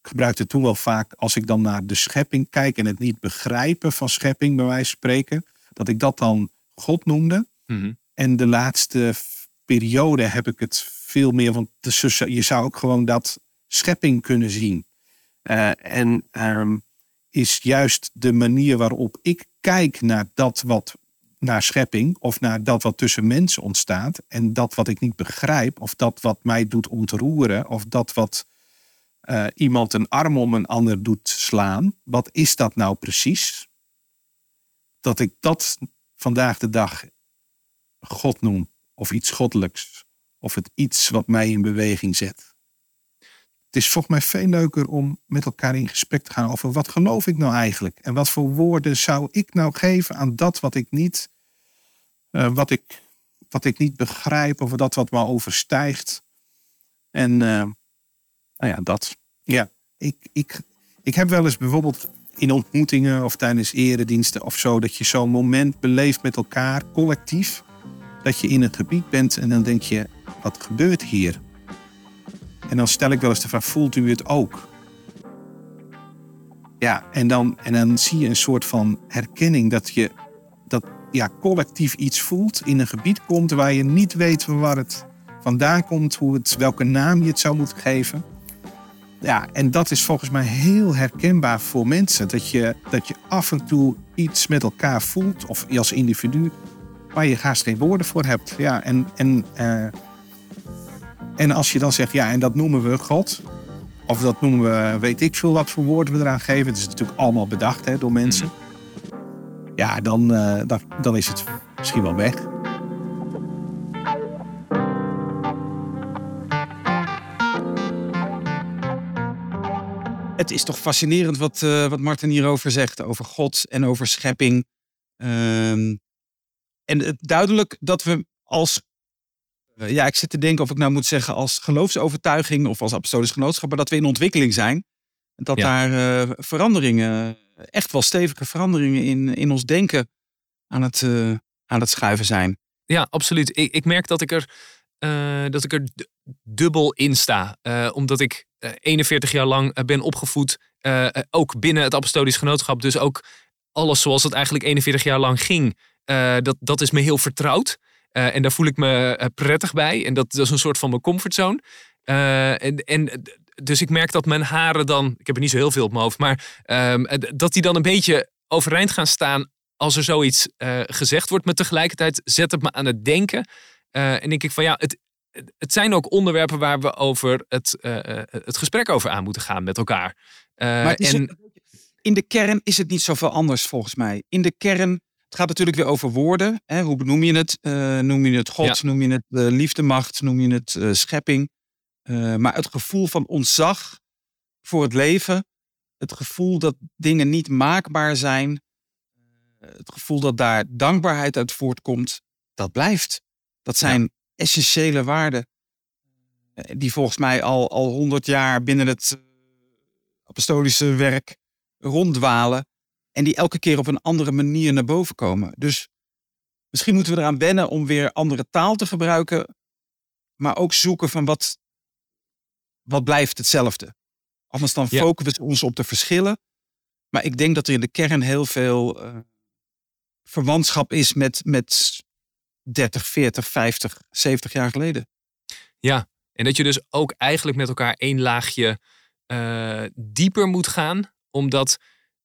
Ik 0.00 0.08
gebruikte 0.08 0.46
toen 0.46 0.62
wel 0.62 0.74
vaak 0.74 1.12
als 1.12 1.36
ik 1.36 1.46
dan 1.46 1.60
naar 1.60 1.86
de 1.86 1.94
schepping 1.94 2.50
kijk 2.50 2.78
en 2.78 2.86
het 2.86 2.98
niet 2.98 3.20
begrijpen 3.20 3.92
van 3.92 4.08
schepping 4.08 4.56
bij 4.56 4.64
wijze 4.64 4.90
van 4.90 4.98
spreken, 4.98 5.44
dat 5.72 5.88
ik 5.88 5.98
dat 5.98 6.18
dan 6.18 6.50
God 6.74 7.04
noemde. 7.04 7.46
Mm 7.66 7.80
-hmm. 7.80 7.98
En 8.14 8.36
de 8.36 8.46
laatste 8.46 9.14
periode 9.64 10.22
heb 10.22 10.46
ik 10.46 10.58
het 10.58 10.78
veel 10.82 11.30
meer 11.30 11.52
van. 11.52 11.70
Je 12.26 12.42
zou 12.42 12.64
ook 12.64 12.76
gewoon 12.76 13.04
dat 13.04 13.40
schepping 13.66 14.22
kunnen 14.22 14.50
zien. 14.50 14.86
Uh, 15.42 15.94
en 15.96 16.28
um, 16.32 16.82
is 17.30 17.58
juist 17.62 18.10
de 18.12 18.32
manier 18.32 18.76
waarop 18.76 19.18
ik 19.22 19.46
kijk 19.60 20.00
naar 20.00 20.26
dat 20.34 20.62
wat 20.66 20.94
naar 21.38 21.62
schepping 21.62 22.18
of 22.18 22.40
naar 22.40 22.62
dat 22.62 22.82
wat 22.82 22.96
tussen 22.96 23.26
mensen 23.26 23.62
ontstaat 23.62 24.22
en 24.28 24.52
dat 24.52 24.74
wat 24.74 24.88
ik 24.88 25.00
niet 25.00 25.16
begrijp 25.16 25.80
of 25.80 25.94
dat 25.94 26.20
wat 26.20 26.44
mij 26.44 26.66
doet 26.66 26.88
ontroeren 26.88 27.68
of 27.68 27.84
dat 27.84 28.14
wat 28.14 28.46
uh, 29.22 29.46
iemand 29.54 29.92
een 29.92 30.08
arm 30.08 30.38
om 30.38 30.54
een 30.54 30.66
ander 30.66 31.02
doet 31.02 31.28
slaan. 31.28 31.94
Wat 32.04 32.28
is 32.32 32.56
dat 32.56 32.76
nou 32.76 32.94
precies? 32.94 33.68
Dat 35.00 35.20
ik 35.20 35.34
dat 35.40 35.78
vandaag 36.16 36.58
de 36.58 36.70
dag 36.70 37.04
God 38.00 38.40
noem 38.40 38.70
of 38.94 39.12
iets 39.12 39.30
goddelijks, 39.30 40.04
of 40.38 40.54
het 40.54 40.70
iets 40.74 41.08
wat 41.08 41.26
mij 41.26 41.50
in 41.50 41.62
beweging 41.62 42.16
zet. 42.16 42.56
Het 43.68 43.76
is 43.76 43.88
volgens 43.90 44.14
mij 44.14 44.22
veel 44.22 44.48
leuker 44.48 44.86
om 44.86 45.20
met 45.26 45.44
elkaar 45.44 45.76
in 45.76 45.88
gesprek 45.88 46.22
te 46.22 46.32
gaan 46.32 46.50
over 46.50 46.72
wat 46.72 46.88
geloof 46.88 47.26
ik 47.26 47.36
nou 47.38 47.54
eigenlijk 47.54 47.98
en 47.98 48.14
wat 48.14 48.30
voor 48.30 48.54
woorden 48.54 48.96
zou 48.96 49.28
ik 49.30 49.54
nou 49.54 49.74
geven 49.74 50.16
aan 50.16 50.36
dat 50.36 50.60
wat 50.60 50.74
ik 50.74 50.86
niet, 50.90 51.30
uh, 52.30 52.48
wat 52.54 52.70
ik, 52.70 53.02
wat 53.48 53.64
ik 53.64 53.78
niet 53.78 53.96
begrijp 53.96 54.60
of 54.60 54.70
dat 54.70 54.94
wat 54.94 55.10
me 55.10 55.18
overstijgt. 55.18 56.22
En 57.10 57.30
uh, 57.32 57.38
nou 57.38 57.74
ja, 58.72 58.78
dat. 58.82 59.16
Ja, 59.42 59.70
ik, 59.96 60.16
ik, 60.32 60.60
ik 61.02 61.14
heb 61.14 61.28
wel 61.28 61.44
eens 61.44 61.56
bijvoorbeeld 61.56 62.08
in 62.36 62.50
ontmoetingen 62.50 63.24
of 63.24 63.36
tijdens 63.36 63.72
erediensten 63.72 64.42
of 64.42 64.56
zo, 64.56 64.80
dat 64.80 64.94
je 64.94 65.04
zo'n 65.04 65.30
moment 65.30 65.80
beleeft 65.80 66.22
met 66.22 66.36
elkaar, 66.36 66.82
collectief 66.92 67.62
dat 68.22 68.38
je 68.38 68.48
in 68.48 68.62
het 68.62 68.76
gebied 68.76 69.10
bent 69.10 69.36
en 69.36 69.48
dan 69.48 69.62
denk 69.62 69.82
je, 69.82 70.08
wat 70.42 70.62
gebeurt 70.62 71.02
hier? 71.02 71.40
En 72.68 72.76
dan 72.76 72.88
stel 72.88 73.10
ik 73.10 73.20
wel 73.20 73.30
eens 73.30 73.40
de 73.40 73.48
vraag, 73.48 73.64
voelt 73.64 73.96
u 73.96 74.10
het 74.10 74.26
ook? 74.26 74.68
Ja, 76.78 77.04
en 77.12 77.28
dan, 77.28 77.58
en 77.62 77.72
dan 77.72 77.98
zie 77.98 78.18
je 78.18 78.28
een 78.28 78.36
soort 78.36 78.64
van 78.64 78.98
herkenning 79.08 79.70
dat 79.70 79.90
je 79.90 80.10
dat 80.68 80.84
ja, 81.10 81.28
collectief 81.40 81.94
iets 81.94 82.20
voelt, 82.20 82.62
in 82.64 82.78
een 82.78 82.86
gebied 82.86 83.24
komt 83.26 83.50
waar 83.50 83.72
je 83.72 83.84
niet 83.84 84.14
weet 84.14 84.46
waar 84.46 84.76
het 84.76 85.06
vandaan 85.40 85.84
komt, 85.84 86.14
hoe 86.14 86.34
het, 86.34 86.56
welke 86.56 86.84
naam 86.84 87.22
je 87.22 87.28
het 87.28 87.38
zou 87.38 87.56
moeten 87.56 87.76
geven. 87.76 88.24
Ja, 89.20 89.46
en 89.52 89.70
dat 89.70 89.90
is 89.90 90.04
volgens 90.04 90.30
mij 90.30 90.44
heel 90.44 90.94
herkenbaar 90.94 91.60
voor 91.60 91.86
mensen. 91.86 92.28
Dat 92.28 92.50
je, 92.50 92.76
dat 92.90 93.08
je 93.08 93.14
af 93.28 93.52
en 93.52 93.66
toe 93.66 93.94
iets 94.14 94.46
met 94.46 94.62
elkaar 94.62 95.02
voelt, 95.02 95.46
of 95.46 95.66
als 95.76 95.92
individu, 95.92 96.50
waar 97.14 97.26
je 97.26 97.36
haast 97.36 97.62
geen 97.62 97.78
woorden 97.78 98.06
voor 98.06 98.24
hebt. 98.24 98.54
Ja, 98.58 98.82
en, 98.82 99.06
en, 99.16 99.44
uh, 99.60 99.86
en 101.38 101.50
als 101.50 101.72
je 101.72 101.78
dan 101.78 101.92
zegt, 101.92 102.12
ja, 102.12 102.30
en 102.30 102.40
dat 102.40 102.54
noemen 102.54 102.90
we 102.90 102.98
God. 102.98 103.42
Of 104.06 104.20
dat 104.20 104.40
noemen 104.40 104.62
we, 104.62 104.98
weet 104.98 105.20
ik 105.20 105.36
veel 105.36 105.52
wat 105.52 105.70
voor 105.70 105.84
woorden 105.84 106.14
we 106.14 106.20
eraan 106.20 106.40
geven. 106.40 106.66
Het 106.66 106.76
is 106.76 106.86
natuurlijk 106.86 107.18
allemaal 107.18 107.46
bedacht 107.46 107.84
hè, 107.84 107.98
door 107.98 108.12
mensen. 108.12 108.50
Ja, 109.74 110.00
dan, 110.00 110.32
uh, 110.32 110.62
dan, 110.66 110.80
dan 111.02 111.16
is 111.16 111.26
het 111.26 111.44
misschien 111.76 112.02
wel 112.02 112.14
weg. 112.14 112.34
Het 120.36 120.50
is 120.50 120.62
toch 120.62 120.78
fascinerend 120.78 121.38
wat, 121.38 121.62
uh, 121.64 121.86
wat 121.86 122.00
Martin 122.00 122.30
hierover 122.30 122.70
zegt. 122.70 123.02
Over 123.02 123.24
God 123.24 123.68
en 123.68 123.84
over 123.84 124.06
schepping. 124.06 124.66
Uh, 125.16 125.70
en 125.70 125.98
het 126.84 127.16
duidelijk 127.18 127.76
dat 127.80 128.02
we 128.02 128.26
als, 128.42 128.82
ja, 129.86 130.06
ik 130.06 130.14
zit 130.14 130.30
te 130.30 130.38
denken 130.38 130.64
of 130.64 130.70
ik 130.70 130.76
nou 130.76 130.92
moet 130.92 131.06
zeggen 131.06 131.34
als 131.34 131.58
geloofsovertuiging 131.58 132.66
of 132.66 132.82
als 132.82 132.92
apostolisch 132.92 133.30
genootschap, 133.30 133.68
maar 133.68 133.78
dat 133.78 133.88
we 133.88 133.96
in 133.96 134.04
ontwikkeling 134.04 134.54
zijn. 134.54 134.84
Dat 135.36 135.58
ja. 135.58 135.64
daar 135.64 136.26
uh, 136.28 136.34
veranderingen, 136.36 137.38
echt 137.54 137.92
wel 137.92 138.02
stevige 138.02 138.44
veranderingen 138.44 139.02
in, 139.02 139.34
in 139.34 139.50
ons 139.50 139.64
denken 139.64 140.10
aan 140.66 140.82
het, 140.82 141.00
uh, 141.02 141.34
aan 141.66 141.80
het 141.80 141.88
schuiven 141.88 142.24
zijn. 142.24 142.58
Ja, 142.84 143.06
absoluut. 143.10 143.56
Ik, 143.56 143.72
ik 143.72 143.84
merk 143.84 144.06
dat 144.06 144.20
ik 144.20 144.32
er, 144.32 144.50
dat 145.50 145.64
ik 145.64 145.72
er 145.72 145.88
dubbel 146.42 146.92
in 146.92 147.16
sta. 147.16 147.56
omdat 147.92 148.20
ik 148.20 148.46
41 148.78 149.32
jaar 149.32 149.46
lang 149.46 149.84
ben 149.84 150.00
opgevoed, 150.00 150.58
ook 151.30 151.58
binnen 151.60 151.82
het 151.82 151.94
apostolisch 151.94 152.36
genootschap. 152.36 152.82
Dus 152.82 152.98
ook 152.98 153.24
alles 153.72 154.00
zoals 154.00 154.22
het 154.22 154.32
eigenlijk 154.32 154.64
41 154.64 155.02
jaar 155.02 155.18
lang 155.18 155.42
ging, 155.42 155.78
dat, 156.42 156.56
dat 156.60 156.80
is 156.80 156.90
me 156.90 157.00
heel 157.00 157.18
vertrouwd. 157.18 157.78
Uh, 158.12 158.34
en 158.34 158.42
daar 158.42 158.52
voel 158.52 158.66
ik 158.66 158.76
me 158.76 159.18
uh, 159.20 159.26
prettig 159.34 159.72
bij. 159.72 160.06
En 160.06 160.14
dat, 160.14 160.30
dat, 160.30 160.44
is 160.44 160.50
een 160.50 160.58
soort 160.58 160.78
van 160.78 160.90
mijn 160.90 161.02
comfortzone. 161.02 161.62
en, 162.04 162.76
en 162.76 163.22
dus 163.62 163.80
ik 163.80 163.90
merk 163.90 164.12
dat 164.12 164.24
mijn 164.24 164.42
haren 164.42 164.86
dan, 164.86 165.14
ik 165.18 165.26
heb 165.26 165.36
er 165.36 165.42
niet 165.42 165.50
zo 165.50 165.56
heel 165.56 165.70
veel 165.70 165.84
op 165.84 165.90
mijn 165.90 166.02
hoofd, 166.02 166.18
maar 166.18 166.62
um, 166.64 167.06
dat 167.36 167.52
die 167.52 167.62
dan 167.62 167.76
een 167.76 167.82
beetje 167.82 168.30
overeind 168.48 168.90
gaan 168.90 169.06
staan 169.06 169.50
als 169.76 169.96
er 169.96 170.04
zoiets 170.04 170.48
gezegd 170.86 171.28
wordt. 171.28 171.44
Maar 171.44 171.54
tegelijkertijd 171.54 172.20
zet 172.24 172.50
het 172.50 172.62
me 172.62 172.72
aan 172.72 172.86
het 172.86 173.04
denken. 173.04 173.48
en 173.90 174.28
denk 174.28 174.42
ik 174.42 174.50
van 174.50 174.64
ja, 174.64 174.74
het, 174.78 174.98
het 175.58 175.72
zijn 175.72 175.94
ook 175.94 176.12
onderwerpen 176.12 176.58
waar 176.58 176.80
we 176.80 176.96
over 176.96 177.44
het, 177.48 177.76
het 178.30 178.56
gesprek 178.56 178.88
over 178.88 179.10
aan 179.10 179.24
moeten 179.24 179.42
gaan 179.42 179.62
met 179.64 179.78
elkaar. 179.78 180.16
maar 180.56 180.94
en, 180.94 181.38
in 182.00 182.14
de 182.14 182.22
kern 182.22 182.60
is 182.62 182.78
het 182.78 182.90
niet 182.90 183.02
zoveel 183.02 183.30
anders 183.30 183.62
volgens 183.62 183.94
mij. 183.94 184.22
In 184.28 184.42
de 184.42 184.52
kern 184.58 185.00
Het 185.28 185.38
gaat 185.38 185.48
natuurlijk 185.48 185.76
weer 185.76 185.86
over 185.86 186.10
woorden. 186.10 186.62
Hè? 186.64 186.82
Hoe 186.82 186.96
benoem 186.96 187.22
je 187.22 187.34
het? 187.34 187.58
Uh, 187.62 187.98
noem 187.98 188.26
je 188.26 188.36
het 188.36 188.48
God? 188.48 188.82
Noem 188.82 189.02
je 189.02 189.10
het 189.10 189.24
uh, 189.28 189.46
liefdemacht? 189.46 190.22
Noem 190.22 190.40
je 190.40 190.52
het 190.52 190.74
uh, 190.74 190.92
schepping? 190.92 191.50
maar 192.36 192.54
het 192.54 192.68
gevoel 192.70 193.06
van 193.06 193.26
ontzag 193.26 193.98
voor 194.62 194.82
het 194.82 194.92
leven. 194.92 195.44
Het 195.96 196.12
gevoel 196.12 196.58
dat 196.58 196.76
dingen 196.96 197.28
niet 197.28 197.48
maakbaar 197.48 198.16
zijn. 198.16 198.62
Het 199.58 199.92
gevoel 199.92 200.20
dat 200.20 200.36
daar 200.36 200.64
dankbaarheid 200.68 201.36
uit 201.36 201.52
voortkomt. 201.52 202.20
Dat 202.54 202.72
blijft. 202.72 203.22
Dat 203.62 203.76
zijn 203.76 204.00
ja. 204.00 204.08
essentiële 204.34 205.04
waarden. 205.04 205.46
Die 206.54 206.92
volgens 206.92 207.16
mij 207.16 207.42
al, 207.42 207.70
al 207.70 207.88
honderd 207.88 208.26
jaar 208.26 208.62
binnen 208.62 208.86
het 208.86 209.18
apostolische 210.24 210.94
werk 210.94 211.36
ronddwalen. 211.78 212.66
En 213.18 213.24
die 213.24 213.36
elke 213.36 213.58
keer 213.58 213.78
op 213.78 213.86
een 213.86 214.00
andere 214.00 214.32
manier 214.32 214.72
naar 214.72 214.84
boven 214.84 215.14
komen. 215.14 215.52
Dus 215.56 215.88
misschien 216.70 216.94
moeten 216.94 217.14
we 217.14 217.20
eraan 217.20 217.38
wennen 217.38 217.68
om 217.68 217.86
weer 217.86 218.12
andere 218.12 218.46
taal 218.50 218.74
te 218.74 218.86
gebruiken. 218.86 219.56
Maar 220.34 220.56
ook 220.56 220.72
zoeken 220.72 221.08
van 221.08 221.24
wat, 221.24 221.58
wat 222.82 223.04
blijft 223.04 223.38
hetzelfde. 223.38 223.94
Anders 224.46 224.74
dan 224.74 224.86
ja. 224.90 225.00
focussen 225.00 225.42
we 225.42 225.48
ons 225.48 225.62
op 225.62 225.76
de 225.76 225.84
verschillen. 225.84 226.38
Maar 227.08 227.24
ik 227.24 227.36
denk 227.36 227.54
dat 227.54 227.66
er 227.66 227.74
in 227.74 227.80
de 227.80 227.90
kern 227.90 228.20
heel 228.20 228.46
veel 228.46 229.04
uh, 229.04 229.18
verwantschap 230.22 230.92
is 230.92 231.12
met, 231.12 231.40
met 231.44 232.00
30, 232.62 233.06
40, 233.06 233.48
50, 233.48 234.00
70 234.10 234.52
jaar 234.52 234.70
geleden. 234.70 235.08
Ja, 235.78 236.08
en 236.32 236.44
dat 236.44 236.56
je 236.56 236.62
dus 236.62 236.80
ook 236.90 237.14
eigenlijk 237.16 237.56
met 237.56 237.68
elkaar 237.68 237.94
één 237.94 238.20
laagje 238.20 238.80
uh, 239.26 239.84
dieper 239.94 240.46
moet 240.46 240.66
gaan. 240.66 241.12
Omdat 241.30 241.78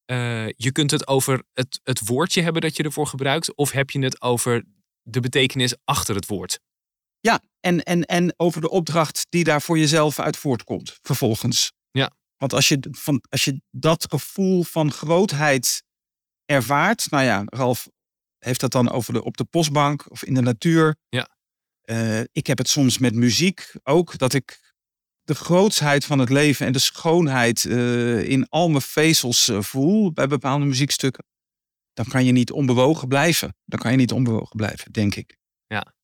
uh, 0.06 0.46
je 0.48 0.72
kunt 0.72 0.90
het 0.90 1.06
over 1.06 1.42
het, 1.52 1.80
het 1.82 2.06
woordje 2.06 2.42
hebben 2.42 2.62
dat 2.62 2.76
je 2.76 2.82
ervoor 2.82 3.06
gebruikt. 3.06 3.54
Of 3.54 3.70
heb 3.70 3.90
je 3.90 3.98
het 3.98 4.22
over 4.22 4.64
de 5.02 5.20
betekenis 5.20 5.74
achter 5.84 6.14
het 6.14 6.26
woord? 6.26 6.60
Ja, 7.20 7.42
en, 7.60 7.82
en, 7.82 8.04
en 8.04 8.34
over 8.36 8.60
de 8.60 8.70
opdracht 8.70 9.26
die 9.28 9.44
daar 9.44 9.62
voor 9.62 9.78
jezelf 9.78 10.18
uit 10.18 10.36
voortkomt, 10.36 10.98
vervolgens. 11.02 11.72
Ja. 11.90 12.10
Want 12.36 12.52
als 12.52 12.68
je, 12.68 12.88
van, 12.90 13.24
als 13.28 13.44
je 13.44 13.60
dat 13.70 14.06
gevoel 14.08 14.62
van 14.62 14.92
grootheid 14.92 15.82
ervaart, 16.44 17.10
nou 17.10 17.24
ja, 17.24 17.42
Ralf 17.46 17.88
heeft 18.38 18.60
dat 18.60 18.72
dan 18.72 18.90
over 18.90 19.12
de, 19.12 19.24
op 19.24 19.36
de 19.36 19.44
postbank 19.44 20.10
of 20.10 20.24
in 20.24 20.34
de 20.34 20.40
natuur. 20.40 20.96
Ja. 21.08 21.28
Uh, 21.84 22.20
ik 22.20 22.46
heb 22.46 22.58
het 22.58 22.68
soms 22.68 22.98
met 22.98 23.14
muziek 23.14 23.72
ook, 23.82 24.18
dat 24.18 24.32
ik 24.32 24.63
de 25.24 25.34
grootsheid 25.34 26.04
van 26.04 26.18
het 26.18 26.28
leven 26.28 26.66
en 26.66 26.72
de 26.72 26.78
schoonheid 26.78 27.64
uh, 27.64 28.28
in 28.28 28.48
al 28.48 28.68
mijn 28.68 28.82
vezels 28.82 29.48
uh, 29.48 29.60
voel 29.60 30.12
bij 30.12 30.26
bepaalde 30.26 30.64
muziekstukken, 30.64 31.24
dan 31.92 32.04
kan 32.04 32.24
je 32.24 32.32
niet 32.32 32.52
onbewogen 32.52 33.08
blijven. 33.08 33.56
Dan 33.64 33.78
kan 33.78 33.90
je 33.90 33.96
niet 33.96 34.12
onbewogen 34.12 34.56
blijven, 34.56 34.92
denk 34.92 35.14
ik. 35.14 35.36
Ja. 35.66 35.94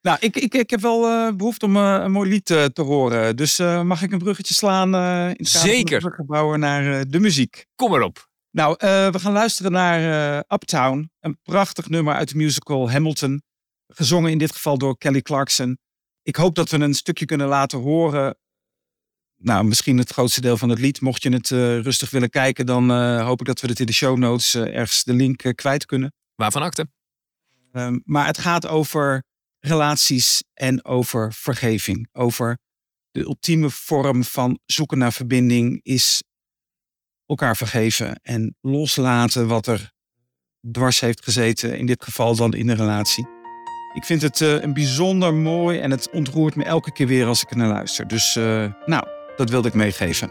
Nou, 0.00 0.16
ik, 0.20 0.36
ik, 0.36 0.54
ik 0.54 0.70
heb 0.70 0.80
wel 0.80 1.10
uh, 1.10 1.36
behoefte 1.36 1.66
om 1.66 1.76
een 1.76 2.12
mooi 2.12 2.30
lied 2.30 2.44
te 2.46 2.82
horen. 2.82 3.36
Dus 3.36 3.58
mag 3.58 4.02
ik 4.02 4.12
een 4.12 4.18
bruggetje 4.18 4.54
slaan 4.54 4.94
in 5.28 5.36
het 5.36 5.48
Zeker. 5.48 6.14
gebouwen 6.14 6.60
naar 6.60 7.08
de 7.08 7.20
muziek? 7.20 7.66
Kom 7.74 7.90
maar 7.90 8.02
op. 8.02 8.28
Nou, 8.50 8.76
we 8.78 9.18
gaan 9.18 9.32
luisteren 9.32 9.72
naar 9.72 10.38
Uptown. 10.48 11.10
Een 11.20 11.38
prachtig 11.42 11.88
nummer 11.88 12.14
uit 12.14 12.28
de 12.28 12.36
musical 12.36 12.90
Hamilton. 12.90 13.42
Gezongen 13.86 14.30
in 14.30 14.38
dit 14.38 14.52
geval 14.52 14.78
door 14.78 14.98
Kelly 14.98 15.22
Clarkson 15.22 15.78
ik 16.24 16.36
hoop 16.36 16.54
dat 16.54 16.70
we 16.70 16.78
een 16.78 16.94
stukje 16.94 17.24
kunnen 17.24 17.46
laten 17.46 17.78
horen. 17.78 18.36
Nou, 19.36 19.64
misschien 19.64 19.98
het 19.98 20.10
grootste 20.10 20.40
deel 20.40 20.56
van 20.56 20.68
het 20.68 20.78
lied. 20.78 21.00
Mocht 21.00 21.22
je 21.22 21.30
het 21.30 21.50
uh, 21.50 21.80
rustig 21.80 22.10
willen 22.10 22.30
kijken, 22.30 22.66
dan 22.66 22.90
uh, 22.90 23.24
hoop 23.24 23.40
ik 23.40 23.46
dat 23.46 23.60
we 23.60 23.68
het 23.68 23.80
in 23.80 23.86
de 23.86 23.92
show 23.92 24.18
notes 24.18 24.54
uh, 24.54 24.62
ergens 24.62 25.04
de 25.04 25.12
link 25.12 25.52
kwijt 25.54 25.86
kunnen. 25.86 26.12
Waarvan 26.34 26.62
akte? 26.62 26.88
Um, 27.72 28.02
maar 28.04 28.26
het 28.26 28.38
gaat 28.38 28.66
over 28.66 29.24
relaties 29.58 30.42
en 30.54 30.84
over 30.84 31.32
vergeving. 31.32 32.08
Over 32.12 32.58
de 33.10 33.20
ultieme 33.20 33.70
vorm 33.70 34.24
van 34.24 34.58
zoeken 34.66 34.98
naar 34.98 35.12
verbinding 35.12 35.80
is 35.82 36.22
elkaar 37.26 37.56
vergeven 37.56 38.20
en 38.22 38.56
loslaten 38.60 39.46
wat 39.46 39.66
er 39.66 39.92
dwars 40.72 41.00
heeft 41.00 41.24
gezeten. 41.24 41.78
In 41.78 41.86
dit 41.86 42.04
geval 42.04 42.36
dan 42.36 42.54
in 42.54 42.68
een 42.68 42.76
relatie. 42.76 43.43
Ik 43.94 44.04
vind 44.04 44.22
het 44.22 44.40
uh, 44.40 44.62
een 44.62 44.72
bijzonder 44.72 45.34
mooi 45.34 45.78
en 45.78 45.90
het 45.90 46.10
ontroert 46.12 46.56
me 46.56 46.64
elke 46.64 46.92
keer 46.92 47.06
weer 47.06 47.26
als 47.26 47.42
ik 47.42 47.50
er 47.50 47.56
naar 47.56 47.68
luister. 47.68 48.08
Dus 48.08 48.36
uh, 48.36 48.64
nou, 48.86 49.04
dat 49.36 49.50
wilde 49.50 49.68
ik 49.68 49.74
meegeven. 49.74 50.30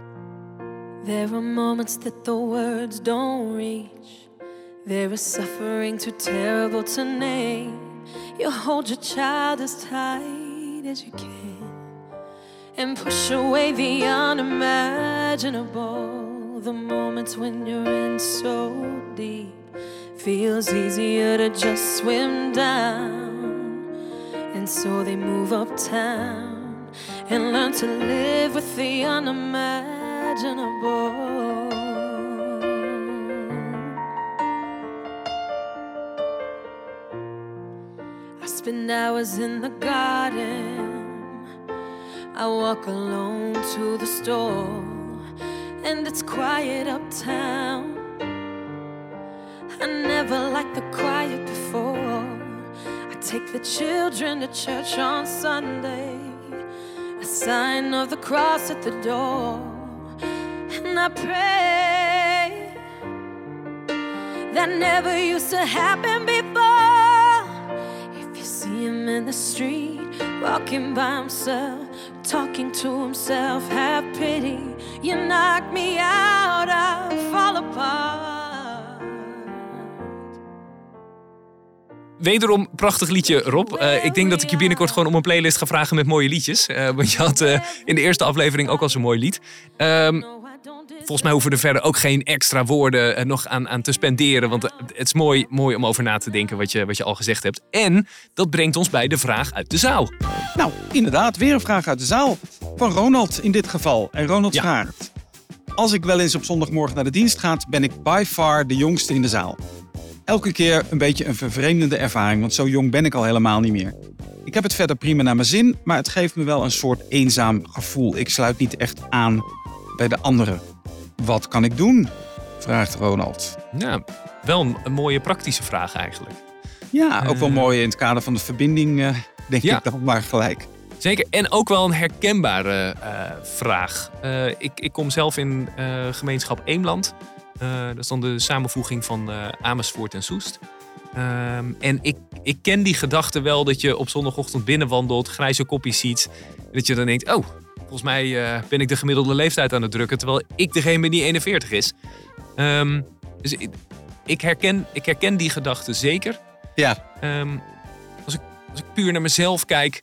There 1.05 1.35
are 1.35 1.41
moments 1.41 1.97
that 1.97 2.23
the 2.23 2.31
words 2.31 3.01
don't 3.01 3.55
reach. 3.55 4.29
There 4.87 5.11
is 5.11 5.31
suffering 5.31 5.99
too 5.99 6.15
terrible 6.15 6.83
to 6.83 7.03
name. 7.03 7.71
You 8.37 8.51
hold 8.51 8.87
your 8.87 9.01
child 9.01 9.61
as 9.61 9.75
tight 9.89 10.85
as 10.91 11.01
you 11.01 11.11
can. 11.15 11.31
And 12.77 13.03
push 13.03 13.31
away 13.31 13.73
the 13.73 14.05
unimaginable. 14.05 16.21
The 16.63 16.71
moments 16.71 17.37
when 17.37 17.65
you're 17.65 18.11
in 18.11 18.19
so 18.19 18.71
deep. 19.15 19.53
Feels 20.17 20.73
easier 20.73 21.37
to 21.37 21.49
just 21.49 21.97
swim 21.97 22.51
down. 22.51 23.22
And 24.63 24.69
so 24.69 25.03
they 25.03 25.17
move 25.17 25.51
uptown 25.51 26.87
and 27.29 27.51
learn 27.51 27.73
to 27.73 27.85
live 27.85 28.55
with 28.55 28.77
the 28.77 29.03
unimaginable. 29.03 31.11
I 38.41 38.45
spend 38.45 38.89
hours 38.89 39.37
in 39.37 39.59
the 39.59 39.67
garden. 39.67 41.45
I 42.33 42.47
walk 42.47 42.87
alone 42.87 43.55
to 43.73 43.97
the 43.97 44.07
store, 44.07 44.81
and 45.83 46.07
it's 46.07 46.21
quiet 46.21 46.87
uptown. 46.87 47.97
I 49.81 49.87
never 49.87 50.39
liked 50.51 50.75
the 50.75 50.83
quiet 50.93 51.45
before. 51.47 52.42
Take 53.25 53.53
the 53.53 53.59
children 53.59 54.41
to 54.41 54.47
church 54.47 54.97
on 54.97 55.25
Sunday, 55.25 56.19
a 57.21 57.23
sign 57.23 57.93
of 57.93 58.09
the 58.09 58.17
cross 58.17 58.69
at 58.69 58.81
the 58.81 58.91
door. 59.01 59.61
And 60.21 60.99
I 60.99 61.07
pray 61.07 62.75
that 64.53 64.69
never 64.77 65.17
used 65.17 65.49
to 65.51 65.65
happen 65.65 66.25
before. 66.25 67.47
If 68.21 68.37
you 68.37 68.43
see 68.43 68.85
him 68.87 69.07
in 69.07 69.25
the 69.25 69.33
street, 69.33 70.01
walking 70.41 70.93
by 70.93 71.15
himself, 71.15 71.87
talking 72.23 72.73
to 72.73 73.03
himself, 73.03 73.65
have 73.69 74.03
pity. 74.15 74.59
You 75.01 75.15
knock 75.15 75.71
me 75.71 75.97
out, 75.97 76.67
I 76.67 77.29
fall 77.31 77.55
apart. 77.55 78.22
Wederom 82.23 82.67
prachtig 82.75 83.09
liedje, 83.09 83.41
Rob. 83.41 83.81
Uh, 83.81 84.05
ik 84.05 84.13
denk 84.13 84.29
dat 84.29 84.43
ik 84.43 84.49
je 84.49 84.57
binnenkort 84.57 84.91
gewoon 84.91 85.07
om 85.07 85.15
een 85.15 85.21
playlist 85.21 85.57
ga 85.57 85.65
vragen 85.65 85.95
met 85.95 86.05
mooie 86.05 86.29
liedjes. 86.29 86.67
Uh, 86.67 86.89
want 86.89 87.11
je 87.11 87.17
had 87.17 87.41
uh, 87.41 87.59
in 87.85 87.95
de 87.95 88.01
eerste 88.01 88.23
aflevering 88.23 88.69
ook 88.69 88.81
al 88.81 88.89
zo'n 88.89 89.01
mooi 89.01 89.19
lied. 89.19 89.39
Um, 89.77 90.25
volgens 90.97 91.21
mij 91.21 91.31
hoeven 91.31 91.51
er 91.51 91.57
verder 91.57 91.81
ook 91.81 91.97
geen 91.97 92.23
extra 92.23 92.65
woorden 92.65 93.27
nog 93.27 93.47
aan, 93.47 93.69
aan 93.69 93.81
te 93.81 93.91
spenderen. 93.91 94.49
Want 94.49 94.63
het 94.63 95.05
is 95.05 95.13
mooi, 95.13 95.45
mooi 95.49 95.75
om 95.75 95.85
over 95.85 96.03
na 96.03 96.17
te 96.17 96.29
denken 96.29 96.57
wat 96.57 96.71
je, 96.71 96.85
wat 96.85 96.97
je 96.97 97.03
al 97.03 97.15
gezegd 97.15 97.43
hebt. 97.43 97.61
En 97.71 98.07
dat 98.33 98.49
brengt 98.49 98.75
ons 98.75 98.89
bij 98.89 99.07
de 99.07 99.17
vraag 99.17 99.53
uit 99.53 99.69
de 99.69 99.77
zaal. 99.77 100.09
Nou, 100.53 100.71
inderdaad, 100.91 101.37
weer 101.37 101.53
een 101.53 101.61
vraag 101.61 101.87
uit 101.87 101.99
de 101.99 102.05
zaal. 102.05 102.37
Van 102.75 102.91
Ronald 102.91 103.43
in 103.43 103.51
dit 103.51 103.67
geval. 103.67 104.09
En 104.11 104.25
Ronald 104.25 104.53
ja. 104.53 104.61
vraagt... 104.61 105.11
Als 105.75 105.93
ik 105.93 106.05
wel 106.05 106.19
eens 106.19 106.35
op 106.35 106.43
zondagmorgen 106.43 106.95
naar 106.95 107.03
de 107.03 107.09
dienst 107.09 107.39
ga, 107.39 107.57
ben 107.69 107.83
ik 107.83 108.03
by 108.03 108.23
far 108.27 108.67
de 108.67 108.75
jongste 108.75 109.13
in 109.13 109.21
de 109.21 109.27
zaal 109.27 109.57
elke 110.25 110.51
keer 110.51 110.85
een 110.89 110.97
beetje 110.97 111.25
een 111.25 111.35
vervreemdende 111.35 111.97
ervaring, 111.97 112.41
want 112.41 112.53
zo 112.53 112.67
jong 112.67 112.91
ben 112.91 113.05
ik 113.05 113.13
al 113.13 113.23
helemaal 113.23 113.59
niet 113.59 113.71
meer. 113.71 113.93
Ik 114.45 114.53
heb 114.53 114.63
het 114.63 114.73
verder 114.73 114.95
prima 114.95 115.23
naar 115.23 115.35
mijn 115.35 115.47
zin, 115.47 115.77
maar 115.83 115.97
het 115.97 116.09
geeft 116.09 116.35
me 116.35 116.43
wel 116.43 116.63
een 116.63 116.71
soort 116.71 117.01
eenzaam 117.09 117.67
gevoel. 117.67 118.17
Ik 118.17 118.29
sluit 118.29 118.57
niet 118.57 118.75
echt 118.77 119.09
aan 119.09 119.43
bij 119.95 120.07
de 120.07 120.19
anderen. 120.19 120.61
Wat 121.25 121.47
kan 121.47 121.63
ik 121.63 121.77
doen? 121.77 122.07
vraagt 122.59 122.95
Ronald. 122.95 123.57
Ja, 123.77 124.03
wel 124.43 124.75
een, 124.83 124.93
mooie 124.93 125.19
praktische 125.19 125.63
vraag 125.63 125.93
eigenlijk. 125.93 126.35
Ja, 126.89 127.23
ook 127.27 127.37
wel 127.37 127.49
uh, 127.49 127.55
mooi 127.55 127.79
in 127.79 127.85
het 127.85 127.95
kader 127.95 128.21
van 128.21 128.33
de 128.33 128.39
verbinding, 128.39 128.99
uh, 128.99 129.15
denk 129.49 129.63
ja. 129.63 129.77
ik 129.77 129.83
dan 129.83 130.03
maar 130.03 130.21
gelijk. 130.21 130.67
Zeker, 130.97 131.25
en 131.29 131.51
ook 131.51 131.69
wel 131.69 131.85
een 131.85 131.93
herkenbare 131.93 132.95
uh, 132.99 133.21
vraag. 133.43 134.11
ik, 134.57 134.71
ik 134.75 134.91
kom 134.91 135.09
zelf 135.09 135.37
in 135.37 135.69
gemeenschap 136.11 136.61
Eemland. 136.65 137.13
Uh, 137.61 137.87
dat 137.87 137.97
is 137.97 138.07
dan 138.07 138.21
de 138.21 138.39
samenvoeging 138.39 139.05
van 139.05 139.29
uh, 139.29 139.47
Amersfoort 139.61 140.13
en 140.13 140.23
Soest. 140.23 140.59
Um, 141.17 141.75
en 141.79 141.99
ik, 142.01 142.17
ik 142.43 142.57
ken 142.61 142.83
die 142.83 142.93
gedachte 142.93 143.41
wel 143.41 143.63
dat 143.63 143.81
je 143.81 143.97
op 143.97 144.09
zondagochtend 144.09 144.65
binnenwandelt, 144.65 145.27
grijze 145.27 145.63
kopjes 145.63 145.99
ziet. 145.99 146.29
Dat 146.71 146.87
je 146.87 146.95
dan 146.95 147.05
denkt, 147.05 147.33
oh, 147.33 147.45
volgens 147.77 148.01
mij 148.01 148.25
uh, 148.25 148.61
ben 148.69 148.79
ik 148.79 148.87
de 148.87 148.95
gemiddelde 148.95 149.33
leeftijd 149.35 149.73
aan 149.73 149.81
het 149.81 149.91
drukken. 149.91 150.17
Terwijl 150.17 150.41
ik 150.55 150.73
degene 150.73 150.99
ben 150.99 151.11
die 151.11 151.23
41 151.23 151.71
is. 151.71 151.93
Um, 152.55 153.05
dus 153.41 153.55
ik, 154.25 154.41
herken, 154.41 154.85
ik 154.93 155.05
herken 155.05 155.37
die 155.37 155.49
gedachte 155.49 155.93
zeker. 155.93 156.39
Ja. 156.75 157.11
Ehm, 157.21 157.57
als, 158.25 158.33
ik, 158.33 158.41
als 158.71 158.79
ik 158.79 158.85
puur 158.93 159.11
naar 159.11 159.21
mezelf 159.21 159.65
kijk, 159.65 160.01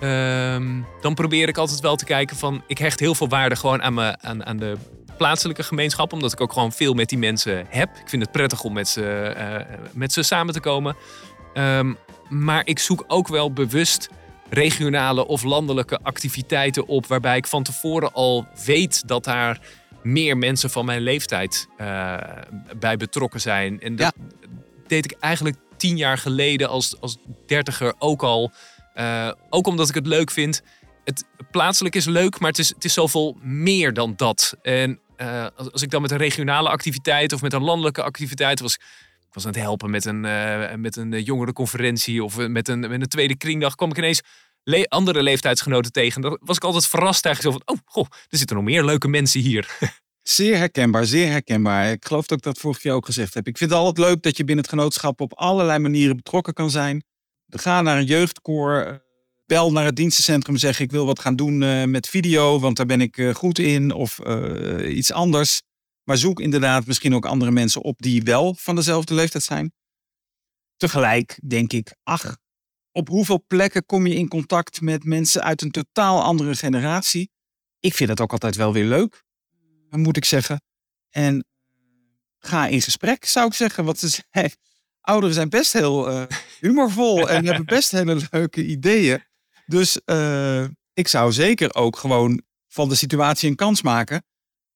ehm, 0.00 0.80
dan 1.00 1.14
probeer 1.14 1.48
ik 1.48 1.56
altijd 1.56 1.80
wel 1.80 1.96
te 1.96 2.04
kijken 2.04 2.36
van... 2.36 2.62
Ik 2.66 2.78
hecht 2.78 3.00
heel 3.00 3.14
veel 3.14 3.28
waarde 3.28 3.56
gewoon 3.56 3.82
aan, 3.82 3.94
me, 3.94 4.16
aan, 4.20 4.46
aan 4.46 4.56
de 4.56 4.76
plaatselijke 5.16 5.62
gemeenschap. 5.62 6.12
Omdat 6.12 6.32
ik 6.32 6.40
ook 6.40 6.52
gewoon 6.52 6.72
veel 6.72 6.94
met 6.94 7.08
die 7.08 7.18
mensen 7.18 7.66
heb. 7.68 7.88
Ik 8.00 8.08
vind 8.08 8.22
het 8.22 8.32
prettig 8.32 8.64
om 8.64 8.72
met 8.72 8.88
ze, 8.88 9.04
eh, 9.04 9.76
met 9.92 10.12
ze 10.12 10.22
samen 10.22 10.54
te 10.54 10.60
komen. 10.60 10.96
Ehm, 11.54 11.92
maar 12.28 12.66
ik 12.66 12.78
zoek 12.78 13.04
ook 13.06 13.28
wel 13.28 13.52
bewust 13.52 14.08
regionale 14.48 15.26
of 15.26 15.42
landelijke 15.42 15.98
activiteiten 16.02 16.86
op. 16.86 17.06
Waarbij 17.06 17.36
ik 17.36 17.46
van 17.46 17.62
tevoren 17.62 18.12
al 18.12 18.46
weet 18.64 19.08
dat 19.08 19.24
daar 19.24 19.60
meer 20.02 20.36
mensen 20.36 20.70
van 20.70 20.84
mijn 20.84 21.00
leeftijd 21.00 21.68
eh, 21.76 22.16
bij 22.76 22.96
betrokken 22.96 23.40
zijn. 23.40 23.80
En 23.80 23.96
dat 23.96 24.14
deed 24.86 25.04
ik 25.04 25.16
eigenlijk 25.20 25.56
tien 25.76 25.96
jaar 25.96 26.18
geleden 26.18 26.68
als, 26.68 27.00
als 27.00 27.16
dertiger 27.46 27.94
ook 27.98 28.22
al. 28.22 28.52
Eh, 28.94 29.30
ook 29.50 29.66
omdat 29.66 29.88
ik 29.88 29.94
het 29.94 30.06
leuk 30.06 30.30
vind. 30.30 30.62
Het 31.04 31.24
plaatselijk 31.50 31.94
is 31.94 32.04
leuk, 32.04 32.38
maar 32.38 32.50
het 32.50 32.58
is, 32.58 32.68
het 32.68 32.84
is 32.84 32.92
zoveel 32.92 33.36
meer 33.42 33.92
dan 33.92 34.12
dat. 34.16 34.56
En 34.62 34.98
uh, 35.16 35.46
als, 35.56 35.82
ik 35.82 35.90
dan 35.90 36.02
met 36.02 36.10
een 36.10 36.18
regionale 36.18 36.68
activiteit 36.68 37.32
of 37.32 37.42
met 37.42 37.52
een 37.52 37.62
landelijke 37.62 38.02
activiteit 38.02 38.60
was. 38.60 38.74
Ik 38.74 39.40
was 39.40 39.46
aan 39.46 39.52
het 39.52 39.60
helpen 39.60 39.90
met 39.90 40.04
een, 40.04 40.24
uh, 40.24 40.74
met 40.74 40.96
een 40.96 41.22
jongerenconferentie 41.22 42.24
of 42.24 42.36
met 42.36 42.68
een, 42.68 42.80
met 42.80 43.00
een 43.00 43.08
tweede 43.08 43.36
kringdag. 43.36 43.74
kwam 43.74 43.90
ik 43.90 43.96
ineens 43.96 44.22
andere 44.88 45.22
leeftijdsgenoten 45.22 45.92
tegen. 45.92 46.20
Dan 46.20 46.38
was 46.40 46.56
ik 46.56 46.64
altijd 46.64 46.86
verrast 46.86 47.24
eigenlijk 47.24 47.56
zo 47.56 47.64
van... 47.66 47.78
Oh, 47.92 48.06
er 48.28 48.38
zitten 48.38 48.56
nog 48.56 48.64
meer 48.64 48.84
leuke 48.84 49.08
mensen 49.08 49.40
hier. 49.40 49.76
Zeer 50.22 50.56
herkenbaar, 50.56 51.04
zeer 51.04 51.30
herkenbaar. 51.30 51.90
Ik 51.90 52.04
geloof 52.04 52.26
dat 52.26 52.38
ik 52.38 52.44
dat 52.44 52.58
vorig 52.58 52.82
jaar 52.82 52.94
ook 52.94 53.06
gezegd 53.06 53.34
heb. 53.34 53.46
Ik 53.46 53.58
vind 53.58 53.70
het 53.70 53.78
altijd 53.78 54.06
leuk 54.06 54.22
dat 54.22 54.36
je 54.36 54.44
binnen 54.44 54.64
het 54.64 54.72
genootschap 54.72 55.20
op 55.20 55.32
allerlei 55.34 55.78
manieren 55.78 56.16
betrokken 56.16 56.52
kan 56.52 56.70
zijn. 56.70 57.04
Ga 57.48 57.82
naar 57.82 57.98
een 57.98 58.04
jeugdkoor, 58.04 59.03
bel 59.46 59.72
naar 59.72 59.84
het 59.84 59.96
dienstencentrum, 59.96 60.56
zeg 60.56 60.80
ik 60.80 60.90
wil 60.90 61.06
wat 61.06 61.18
gaan 61.18 61.36
doen 61.36 61.62
uh, 61.62 61.84
met 61.84 62.08
video, 62.08 62.58
want 62.60 62.76
daar 62.76 62.86
ben 62.86 63.00
ik 63.00 63.16
uh, 63.16 63.34
goed 63.34 63.58
in 63.58 63.92
of 63.92 64.20
uh, 64.26 64.96
iets 64.96 65.12
anders. 65.12 65.62
Maar 66.04 66.16
zoek 66.16 66.40
inderdaad 66.40 66.86
misschien 66.86 67.14
ook 67.14 67.26
andere 67.26 67.50
mensen 67.50 67.82
op 67.82 68.02
die 68.02 68.22
wel 68.22 68.54
van 68.54 68.74
dezelfde 68.74 69.14
leeftijd 69.14 69.44
zijn. 69.44 69.72
Tegelijk 70.76 71.40
denk 71.46 71.72
ik, 71.72 71.94
ach, 72.02 72.36
op 72.92 73.08
hoeveel 73.08 73.44
plekken 73.46 73.86
kom 73.86 74.06
je 74.06 74.14
in 74.14 74.28
contact 74.28 74.80
met 74.80 75.04
mensen 75.04 75.42
uit 75.42 75.62
een 75.62 75.70
totaal 75.70 76.22
andere 76.22 76.54
generatie? 76.54 77.30
Ik 77.80 77.94
vind 77.94 78.10
het 78.10 78.20
ook 78.20 78.32
altijd 78.32 78.56
wel 78.56 78.72
weer 78.72 78.84
leuk, 78.84 79.24
moet 79.90 80.16
ik 80.16 80.24
zeggen. 80.24 80.62
En 81.10 81.46
ga 82.38 82.66
in 82.66 82.82
gesprek, 82.82 83.24
zou 83.24 83.46
ik 83.46 83.54
zeggen. 83.54 83.84
Want 83.84 83.98
ze 83.98 84.08
zijn, 84.08 84.52
ouderen 85.00 85.34
zijn 85.34 85.48
best 85.48 85.72
heel 85.72 86.26
humorvol 86.60 87.28
en 87.28 87.46
hebben 87.46 87.66
best 87.66 87.90
hele 87.90 88.28
leuke 88.30 88.66
ideeën. 88.66 89.22
Dus 89.66 90.00
uh, 90.06 90.64
ik 90.92 91.08
zou 91.08 91.32
zeker 91.32 91.74
ook 91.74 91.96
gewoon 91.96 92.42
van 92.68 92.88
de 92.88 92.94
situatie 92.94 93.50
een 93.50 93.56
kans 93.56 93.82
maken. 93.82 94.24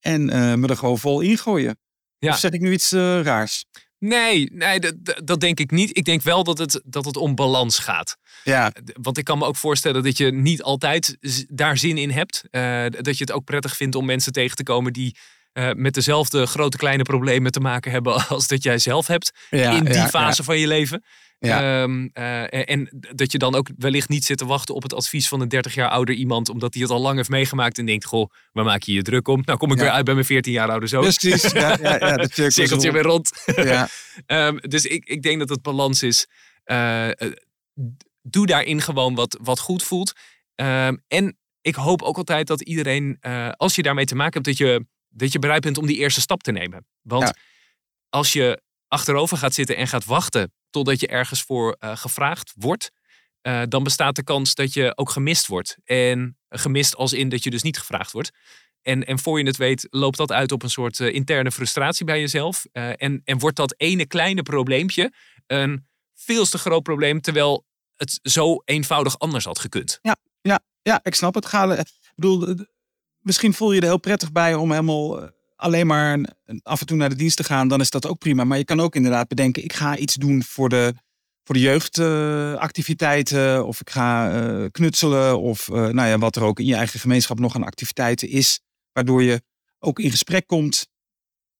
En 0.00 0.22
uh, 0.22 0.54
me 0.54 0.68
er 0.68 0.76
gewoon 0.76 0.98
vol 0.98 1.20
ingooien. 1.20 1.78
Ja. 2.18 2.30
Of 2.30 2.38
zeg 2.38 2.50
ik 2.50 2.60
nu 2.60 2.72
iets 2.72 2.92
uh, 2.92 3.20
raars? 3.22 3.64
Nee, 3.98 4.50
nee 4.52 4.80
dat, 4.80 4.94
dat 5.24 5.40
denk 5.40 5.60
ik 5.60 5.70
niet. 5.70 5.96
Ik 5.96 6.04
denk 6.04 6.22
wel 6.22 6.44
dat 6.44 6.58
het, 6.58 6.80
dat 6.84 7.04
het 7.04 7.16
om 7.16 7.34
balans 7.34 7.78
gaat. 7.78 8.16
Ja. 8.44 8.72
Want 8.92 9.18
ik 9.18 9.24
kan 9.24 9.38
me 9.38 9.44
ook 9.44 9.56
voorstellen 9.56 10.02
dat 10.02 10.16
je 10.16 10.32
niet 10.32 10.62
altijd 10.62 11.16
daar 11.48 11.78
zin 11.78 11.98
in 11.98 12.10
hebt. 12.10 12.42
dat 12.90 13.18
je 13.18 13.24
het 13.24 13.32
ook 13.32 13.44
prettig 13.44 13.76
vindt 13.76 13.94
om 13.94 14.04
mensen 14.04 14.32
tegen 14.32 14.56
te 14.56 14.62
komen 14.62 14.92
die 14.92 15.16
uh, 15.58 15.70
met 15.72 15.94
dezelfde 15.94 16.46
grote 16.46 16.76
kleine 16.76 17.02
problemen 17.02 17.52
te 17.52 17.60
maken 17.60 17.90
hebben 17.90 18.14
als 18.28 18.46
dat 18.46 18.62
jij 18.62 18.78
zelf 18.78 19.06
hebt 19.06 19.32
ja, 19.50 19.70
in 19.70 19.84
die 19.84 19.94
ja, 19.94 20.08
fase 20.08 20.44
van 20.44 20.58
je 20.58 20.66
leven. 20.66 21.04
Ja. 21.40 21.82
Um, 21.82 22.10
uh, 22.14 22.70
en 22.70 22.88
dat 23.14 23.32
je 23.32 23.38
dan 23.38 23.54
ook 23.54 23.68
wellicht 23.76 24.08
niet 24.08 24.24
zit 24.24 24.38
te 24.38 24.46
wachten 24.46 24.74
op 24.74 24.82
het 24.82 24.94
advies 24.94 25.28
van 25.28 25.40
een 25.40 25.48
30 25.48 25.74
jaar 25.74 25.88
ouder 25.88 26.14
iemand, 26.14 26.48
omdat 26.48 26.74
hij 26.74 26.82
het 26.82 26.92
al 26.92 27.00
lang 27.00 27.16
heeft 27.16 27.28
meegemaakt 27.28 27.78
en 27.78 27.86
denkt: 27.86 28.04
Goh, 28.04 28.30
waar 28.52 28.64
maak 28.64 28.82
je 28.82 28.92
je 28.92 29.02
druk 29.02 29.28
om? 29.28 29.42
Nou, 29.44 29.58
kom 29.58 29.72
ik 29.72 29.78
weer 29.78 29.90
uit 29.90 30.04
bij 30.04 30.14
mijn 30.14 30.26
14 30.26 30.52
jaar 30.52 30.70
oude 30.70 30.86
zoon. 30.86 31.00
Precies, 31.00 31.50
ja, 31.50 31.78
ja, 31.82 31.96
ja 31.98 32.26
cirkeltje 32.50 32.92
weer 32.92 33.02
rond. 33.02 33.30
Ja. 33.56 33.88
um, 34.26 34.58
dus 34.74 34.84
ik, 34.84 35.04
ik 35.04 35.22
denk 35.22 35.38
dat 35.38 35.48
het 35.48 35.62
balans 35.62 36.02
is. 36.02 36.26
Uh, 36.66 37.08
doe 38.22 38.46
daarin 38.46 38.80
gewoon 38.80 39.14
wat, 39.14 39.38
wat 39.42 39.58
goed 39.58 39.82
voelt. 39.82 40.12
Um, 40.56 41.02
en 41.08 41.38
ik 41.60 41.74
hoop 41.74 42.02
ook 42.02 42.16
altijd 42.16 42.46
dat 42.46 42.60
iedereen, 42.60 43.18
als 43.56 43.74
je 43.74 43.82
daarmee 43.82 44.04
te 44.04 44.14
maken 44.14 44.32
hebt, 44.32 44.44
dat 44.44 44.56
je, 44.56 44.86
dat 45.08 45.32
je 45.32 45.38
bereid 45.38 45.62
bent 45.62 45.78
om 45.78 45.86
die 45.86 45.96
eerste 45.96 46.20
stap 46.20 46.42
te 46.42 46.52
nemen. 46.52 46.86
Want 47.02 47.32
als 48.08 48.32
je 48.32 48.62
achterover 48.88 49.36
gaat 49.36 49.54
zitten 49.54 49.76
en 49.76 49.88
gaat 49.88 50.04
wachten 50.04 50.52
totdat 50.70 51.00
je 51.00 51.06
ergens 51.06 51.42
voor 51.42 51.76
uh, 51.80 51.96
gevraagd 51.96 52.52
wordt, 52.54 52.90
uh, 53.42 53.62
dan 53.68 53.82
bestaat 53.82 54.16
de 54.16 54.24
kans 54.24 54.54
dat 54.54 54.72
je 54.72 54.96
ook 54.96 55.10
gemist 55.10 55.46
wordt. 55.46 55.76
En 55.84 56.38
gemist 56.48 56.96
als 56.96 57.12
in 57.12 57.28
dat 57.28 57.44
je 57.44 57.50
dus 57.50 57.62
niet 57.62 57.78
gevraagd 57.78 58.12
wordt. 58.12 58.30
En, 58.82 59.06
en 59.06 59.18
voor 59.18 59.38
je 59.38 59.46
het 59.46 59.56
weet, 59.56 59.86
loopt 59.90 60.16
dat 60.16 60.32
uit 60.32 60.52
op 60.52 60.62
een 60.62 60.70
soort 60.70 60.98
uh, 60.98 61.14
interne 61.14 61.52
frustratie 61.52 62.04
bij 62.04 62.20
jezelf. 62.20 62.64
en, 62.72 63.20
en 63.24 63.38
wordt 63.38 63.56
dat 63.56 63.74
ene 63.76 64.06
kleine 64.06 64.42
probleempje 64.42 65.12
een 65.46 65.86
veel 66.14 66.46
te 66.46 66.58
groot 66.58 66.82
probleem, 66.82 67.20
terwijl 67.20 67.66
het 67.96 68.18
zo 68.22 68.62
eenvoudig 68.64 69.18
anders 69.18 69.44
had 69.44 69.58
gekund. 69.58 69.98
Ja, 70.02 70.16
ja, 70.40 70.60
ja 70.82 71.00
ik 71.02 71.14
snap 71.14 71.34
het. 71.34 71.46
Ga, 71.46 71.74
ik 71.74 71.88
bedoel, 72.14 72.54
misschien 73.20 73.54
voel 73.54 73.72
je 73.72 73.80
er 73.80 73.86
heel 73.86 74.00
prettig 74.00 74.32
bij 74.32 74.54
om 74.54 74.70
helemaal 74.70 75.30
alleen 75.56 75.86
maar 75.86 76.20
af 76.62 76.80
en 76.80 76.86
toe 76.86 76.96
naar 76.96 77.08
de 77.08 77.14
dienst 77.14 77.36
te 77.36 77.44
gaan, 77.44 77.68
dan 77.68 77.80
is 77.80 77.90
dat 77.90 78.06
ook 78.06 78.18
prima. 78.18 78.44
Maar 78.44 78.58
je 78.58 78.64
kan 78.64 78.80
ook 78.80 78.94
inderdaad 78.94 79.28
bedenken, 79.28 79.64
ik 79.64 79.72
ga 79.72 79.96
iets 79.96 80.14
doen 80.14 80.42
voor 80.42 80.68
de, 80.68 80.94
voor 81.44 81.54
de 81.54 81.60
jeugdactiviteiten. 81.60 83.66
of 83.66 83.80
ik 83.80 83.90
ga 83.90 84.42
uh, 84.42 84.66
knutselen. 84.70 85.40
Of 85.40 85.68
nou 85.68 86.02
ja, 86.02 86.18
wat 86.18 86.36
er 86.36 86.42
ook 86.42 86.58
in 86.58 86.66
je 86.66 86.74
eigen 86.74 87.00
gemeenschap 87.00 87.38
nog 87.38 87.54
aan 87.54 87.64
activiteiten 87.64 88.28
is. 88.28 88.60
Waardoor 88.92 89.22
je 89.22 89.42
ook 89.78 89.98
in 89.98 90.10
gesprek 90.10 90.46
komt 90.46 90.86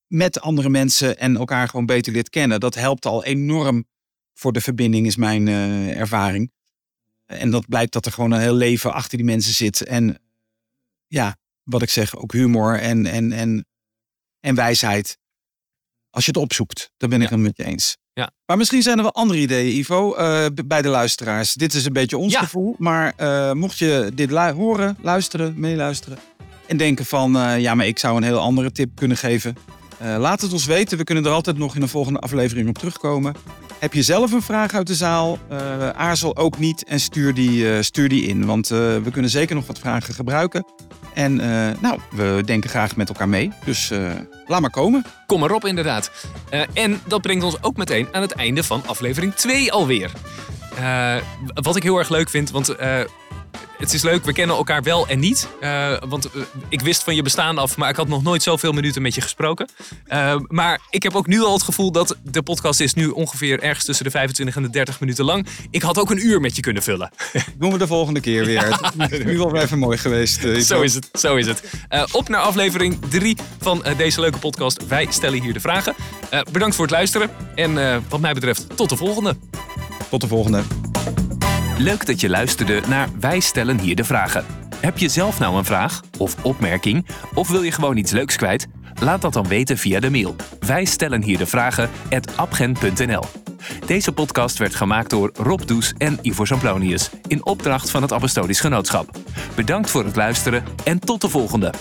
met 0.07 0.41
andere 0.41 0.69
mensen 0.69 1.19
en 1.19 1.37
elkaar 1.37 1.69
gewoon 1.69 1.87
beter 1.87 2.13
leert 2.13 2.31
kennen. 2.31 2.61
Dat 2.61 2.75
helpt 2.75 3.07
al 3.07 3.25
enorm 3.25 3.87
voor 4.35 4.53
de 4.53 4.61
verbinding, 4.61 5.07
is 5.07 5.17
mijn 5.17 5.49
ervaring. 5.97 6.53
En 7.27 7.51
dat 7.51 7.69
blijkt 7.69 7.93
dat 7.93 8.07
er 8.07 8.13
gewoon 8.13 8.31
een 8.31 8.41
heel 8.41 8.55
leven 8.55 8.93
achter 8.93 9.17
die 9.17 9.27
mensen 9.27 9.55
zit. 9.55 9.85
En 9.85 10.19
ja, 11.07 11.37
wat 11.69 11.83
ik 11.83 11.91
zeg, 11.91 12.17
ook 12.17 12.33
humor 12.33 12.79
en, 12.79 13.07
en, 13.07 13.33
en 13.33 13.67
en 14.41 14.55
wijsheid. 14.55 15.19
Als 16.11 16.25
je 16.25 16.31
het 16.31 16.41
opzoekt, 16.41 16.91
dan 16.97 17.11
ben 17.11 17.23
ik 17.23 17.29
het 17.29 17.39
met 17.39 17.57
je 17.57 17.65
eens. 17.65 17.97
Ja. 18.13 18.31
Maar 18.47 18.57
misschien 18.57 18.83
zijn 18.83 18.97
er 18.97 19.03
wel 19.03 19.15
andere 19.15 19.39
ideeën, 19.39 19.79
Ivo, 19.79 20.17
uh, 20.19 20.47
bij 20.67 20.83
de 20.83 20.89
luisteraars. 20.89 21.53
Dit 21.53 21.75
is 21.75 21.85
een 21.85 21.93
beetje 21.93 22.19
ons 22.19 22.37
gevoel. 22.37 22.75
Maar 22.79 23.13
uh, 23.21 23.53
mocht 23.53 23.79
je 23.79 24.11
dit 24.15 24.31
lu 24.31 24.51
horen, 24.51 24.97
luisteren, 25.01 25.55
meeluisteren. 25.57 26.19
En 26.67 26.77
denken 26.77 27.05
van, 27.05 27.37
uh, 27.37 27.61
ja, 27.61 27.75
maar 27.75 27.87
ik 27.87 27.99
zou 27.99 28.17
een 28.17 28.23
heel 28.23 28.39
andere 28.39 28.73
tip 28.73 28.91
kunnen 28.95 29.17
geven. 29.17 29.57
laat 29.99 30.41
het 30.41 30.53
ons 30.53 30.67
weten. 30.67 30.99
We 30.99 31.05
kunnen 31.05 31.25
er 31.25 31.31
altijd 31.31 31.59
nog 31.59 31.77
in 31.77 31.83
een 31.83 31.89
volgende 31.89 32.19
aflevering 32.19 32.69
op 32.69 32.79
terugkomen. 32.79 33.35
Heb 33.79 33.95
je 33.95 34.03
zelf 34.03 34.33
een 34.33 34.43
vraag 34.43 34.75
uit 34.75 34.87
de 34.87 34.95
zaal? 34.95 35.39
aarzel 35.95 36.37
ook 36.37 36.59
niet 36.59 36.85
en 36.85 37.01
stuur 37.01 37.35
die, 37.35 37.83
stuur 37.83 38.09
die 38.09 38.27
in. 38.27 38.47
Want 38.47 38.69
we 38.69 39.09
kunnen 39.13 39.31
zeker 39.31 39.55
nog 39.55 39.67
wat 39.67 39.79
vragen 39.79 40.15
gebruiken. 40.15 40.65
En 41.15 41.37
nou, 41.81 41.99
we 42.11 42.43
denken 42.45 42.71
graag 42.71 42.97
met 42.97 43.09
elkaar 43.09 43.29
mee. 43.29 43.53
Dus 43.65 43.93
laat 44.47 44.61
maar 44.61 44.71
komen. 44.71 45.05
Kom 45.27 45.41
maar 45.41 45.51
op, 45.51 45.65
inderdaad. 45.65 46.11
En 46.73 47.01
dat 47.07 47.23
brengt 47.23 47.45
ons 47.45 47.63
ook 47.63 47.77
meteen 47.77 48.09
aan 48.13 48.23
het 48.23 48.33
einde 48.33 48.63
van 48.63 48.83
aflevering 48.87 49.35
2 49.35 49.73
alweer. 49.73 50.11
wat 51.55 51.77
ik 51.77 51.83
heel 51.83 51.99
erg 51.99 52.09
leuk 52.09 52.31
vind, 52.31 52.51
want 52.51 52.75
het 53.79 53.93
is 53.93 54.03
leuk, 54.03 54.25
we 54.25 54.33
kennen 54.33 54.57
elkaar 54.57 54.83
wel 54.83 55.09
en 55.09 55.19
niet. 55.19 55.49
Uh, 55.61 55.97
want 56.09 56.29
uh, 56.35 56.43
ik 56.69 56.81
wist 56.81 57.03
van 57.03 57.15
je 57.15 57.23
bestaan 57.23 57.59
af, 57.59 57.77
maar 57.77 57.91
ik 57.91 57.97
had 57.97 58.09
nog 58.09 58.23
nooit 58.23 58.43
zoveel 58.43 58.73
minuten 58.73 59.03
met 59.03 59.15
je 59.15 59.21
gesproken. 59.21 59.69
Uh, 60.13 60.41
maar 60.47 60.81
ik 60.91 61.03
heb 61.03 61.15
ook 61.15 61.27
nu 61.27 61.43
al 61.43 61.53
het 61.53 61.63
gevoel 61.63 61.93
dat 61.93 62.17
de 62.23 62.43
podcast 62.43 62.81
is 62.81 62.95
nu 62.95 63.09
ongeveer 63.09 63.63
ergens 63.63 63.85
tussen 63.85 64.05
de 64.05 64.11
25 64.11 64.57
en 64.57 64.63
de 64.63 64.71
30 64.71 65.01
minuten 65.01 65.25
lang. 65.25 65.47
Ik 65.71 65.83
had 65.83 65.99
ook 65.99 66.11
een 66.11 66.27
uur 66.27 66.41
met 66.41 66.57
je 66.57 66.63
kunnen 66.63 66.83
vullen. 66.83 67.11
Doen 67.59 67.73
we 67.73 67.79
de 67.79 67.87
volgende 67.87 68.21
keer 68.21 68.45
weer. 68.45 68.69
Ja. 68.69 68.79
Het 68.99 69.13
is 69.13 69.25
nu 69.25 69.39
wel 69.39 69.57
even 69.57 69.79
mooi 69.79 69.99
geweest. 69.99 70.41
zo 70.67 70.81
is 70.81 70.95
het, 70.95 71.09
zo 71.13 71.37
is 71.37 71.47
het. 71.47 71.63
op 72.13 72.29
naar 72.29 72.41
aflevering 72.41 72.99
3 73.09 73.37
van 73.61 73.85
deze 73.97 74.21
leuke 74.21 74.39
podcast. 74.39 74.87
Wij 74.87 75.07
stellen 75.11 75.43
hier 75.43 75.53
de 75.53 75.61
vragen. 75.61 75.95
bedankt 76.53 76.75
voor 76.75 76.85
het 76.85 76.95
luisteren. 76.95 77.31
En 77.55 78.05
wat 78.09 78.21
mij 78.21 78.35
betreft, 78.35 78.77
tot 78.77 78.89
de 78.89 78.97
volgende. 78.97 79.37
Tot 80.11 80.21
de 80.21 80.29
volgende. 80.29 80.88
Leuk 81.79 82.07
dat 82.07 82.21
je 82.21 82.29
luisterde 82.29 82.83
naar 82.89 83.09
Wij 83.21 83.41
stellen 83.41 83.79
hier 83.79 83.97
de 83.97 84.05
vragen. 84.05 84.45
Heb 84.77 84.99
je 84.99 85.09
zelf 85.09 85.39
nou 85.39 85.57
een 85.57 85.65
vraag 85.65 86.03
of 86.19 86.45
opmerking 86.45 87.07
of 87.35 87.49
wil 87.49 87.63
je 87.63 87.73
gewoon 87.73 87.97
iets 87.97 88.13
leuks 88.13 88.37
kwijt? 88.37 88.67
Laat 89.01 89.23
dat 89.23 89.33
dan 89.33 89.49
weten 89.49 89.79
via 89.79 90.01
de 90.01 90.11
mail. 90.11 90.37
Wij 90.61 90.85
stellen 90.85 91.23
hier 91.23 91.39
de 91.39 91.47
vragen 91.47 91.91
Deze 93.87 94.13
podcast 94.13 94.59
werd 94.59 94.75
gemaakt 94.75 95.11
door 95.11 95.31
Rob 95.35 95.61
Does 95.67 95.93
en 95.99 96.19
Ivo 96.23 96.45
Samplonius 96.45 97.11
in 97.27 97.45
opdracht 97.45 97.91
van 97.91 98.03
het 98.03 98.13
Apostolisch 98.13 98.61
Genootschap. 98.61 99.11
Bedankt 99.55 99.91
voor 99.91 100.05
het 100.05 100.17
luisteren 100.17 100.65
en 100.85 100.99
tot 100.99 101.21
de 101.21 101.29
volgende. 101.29 101.73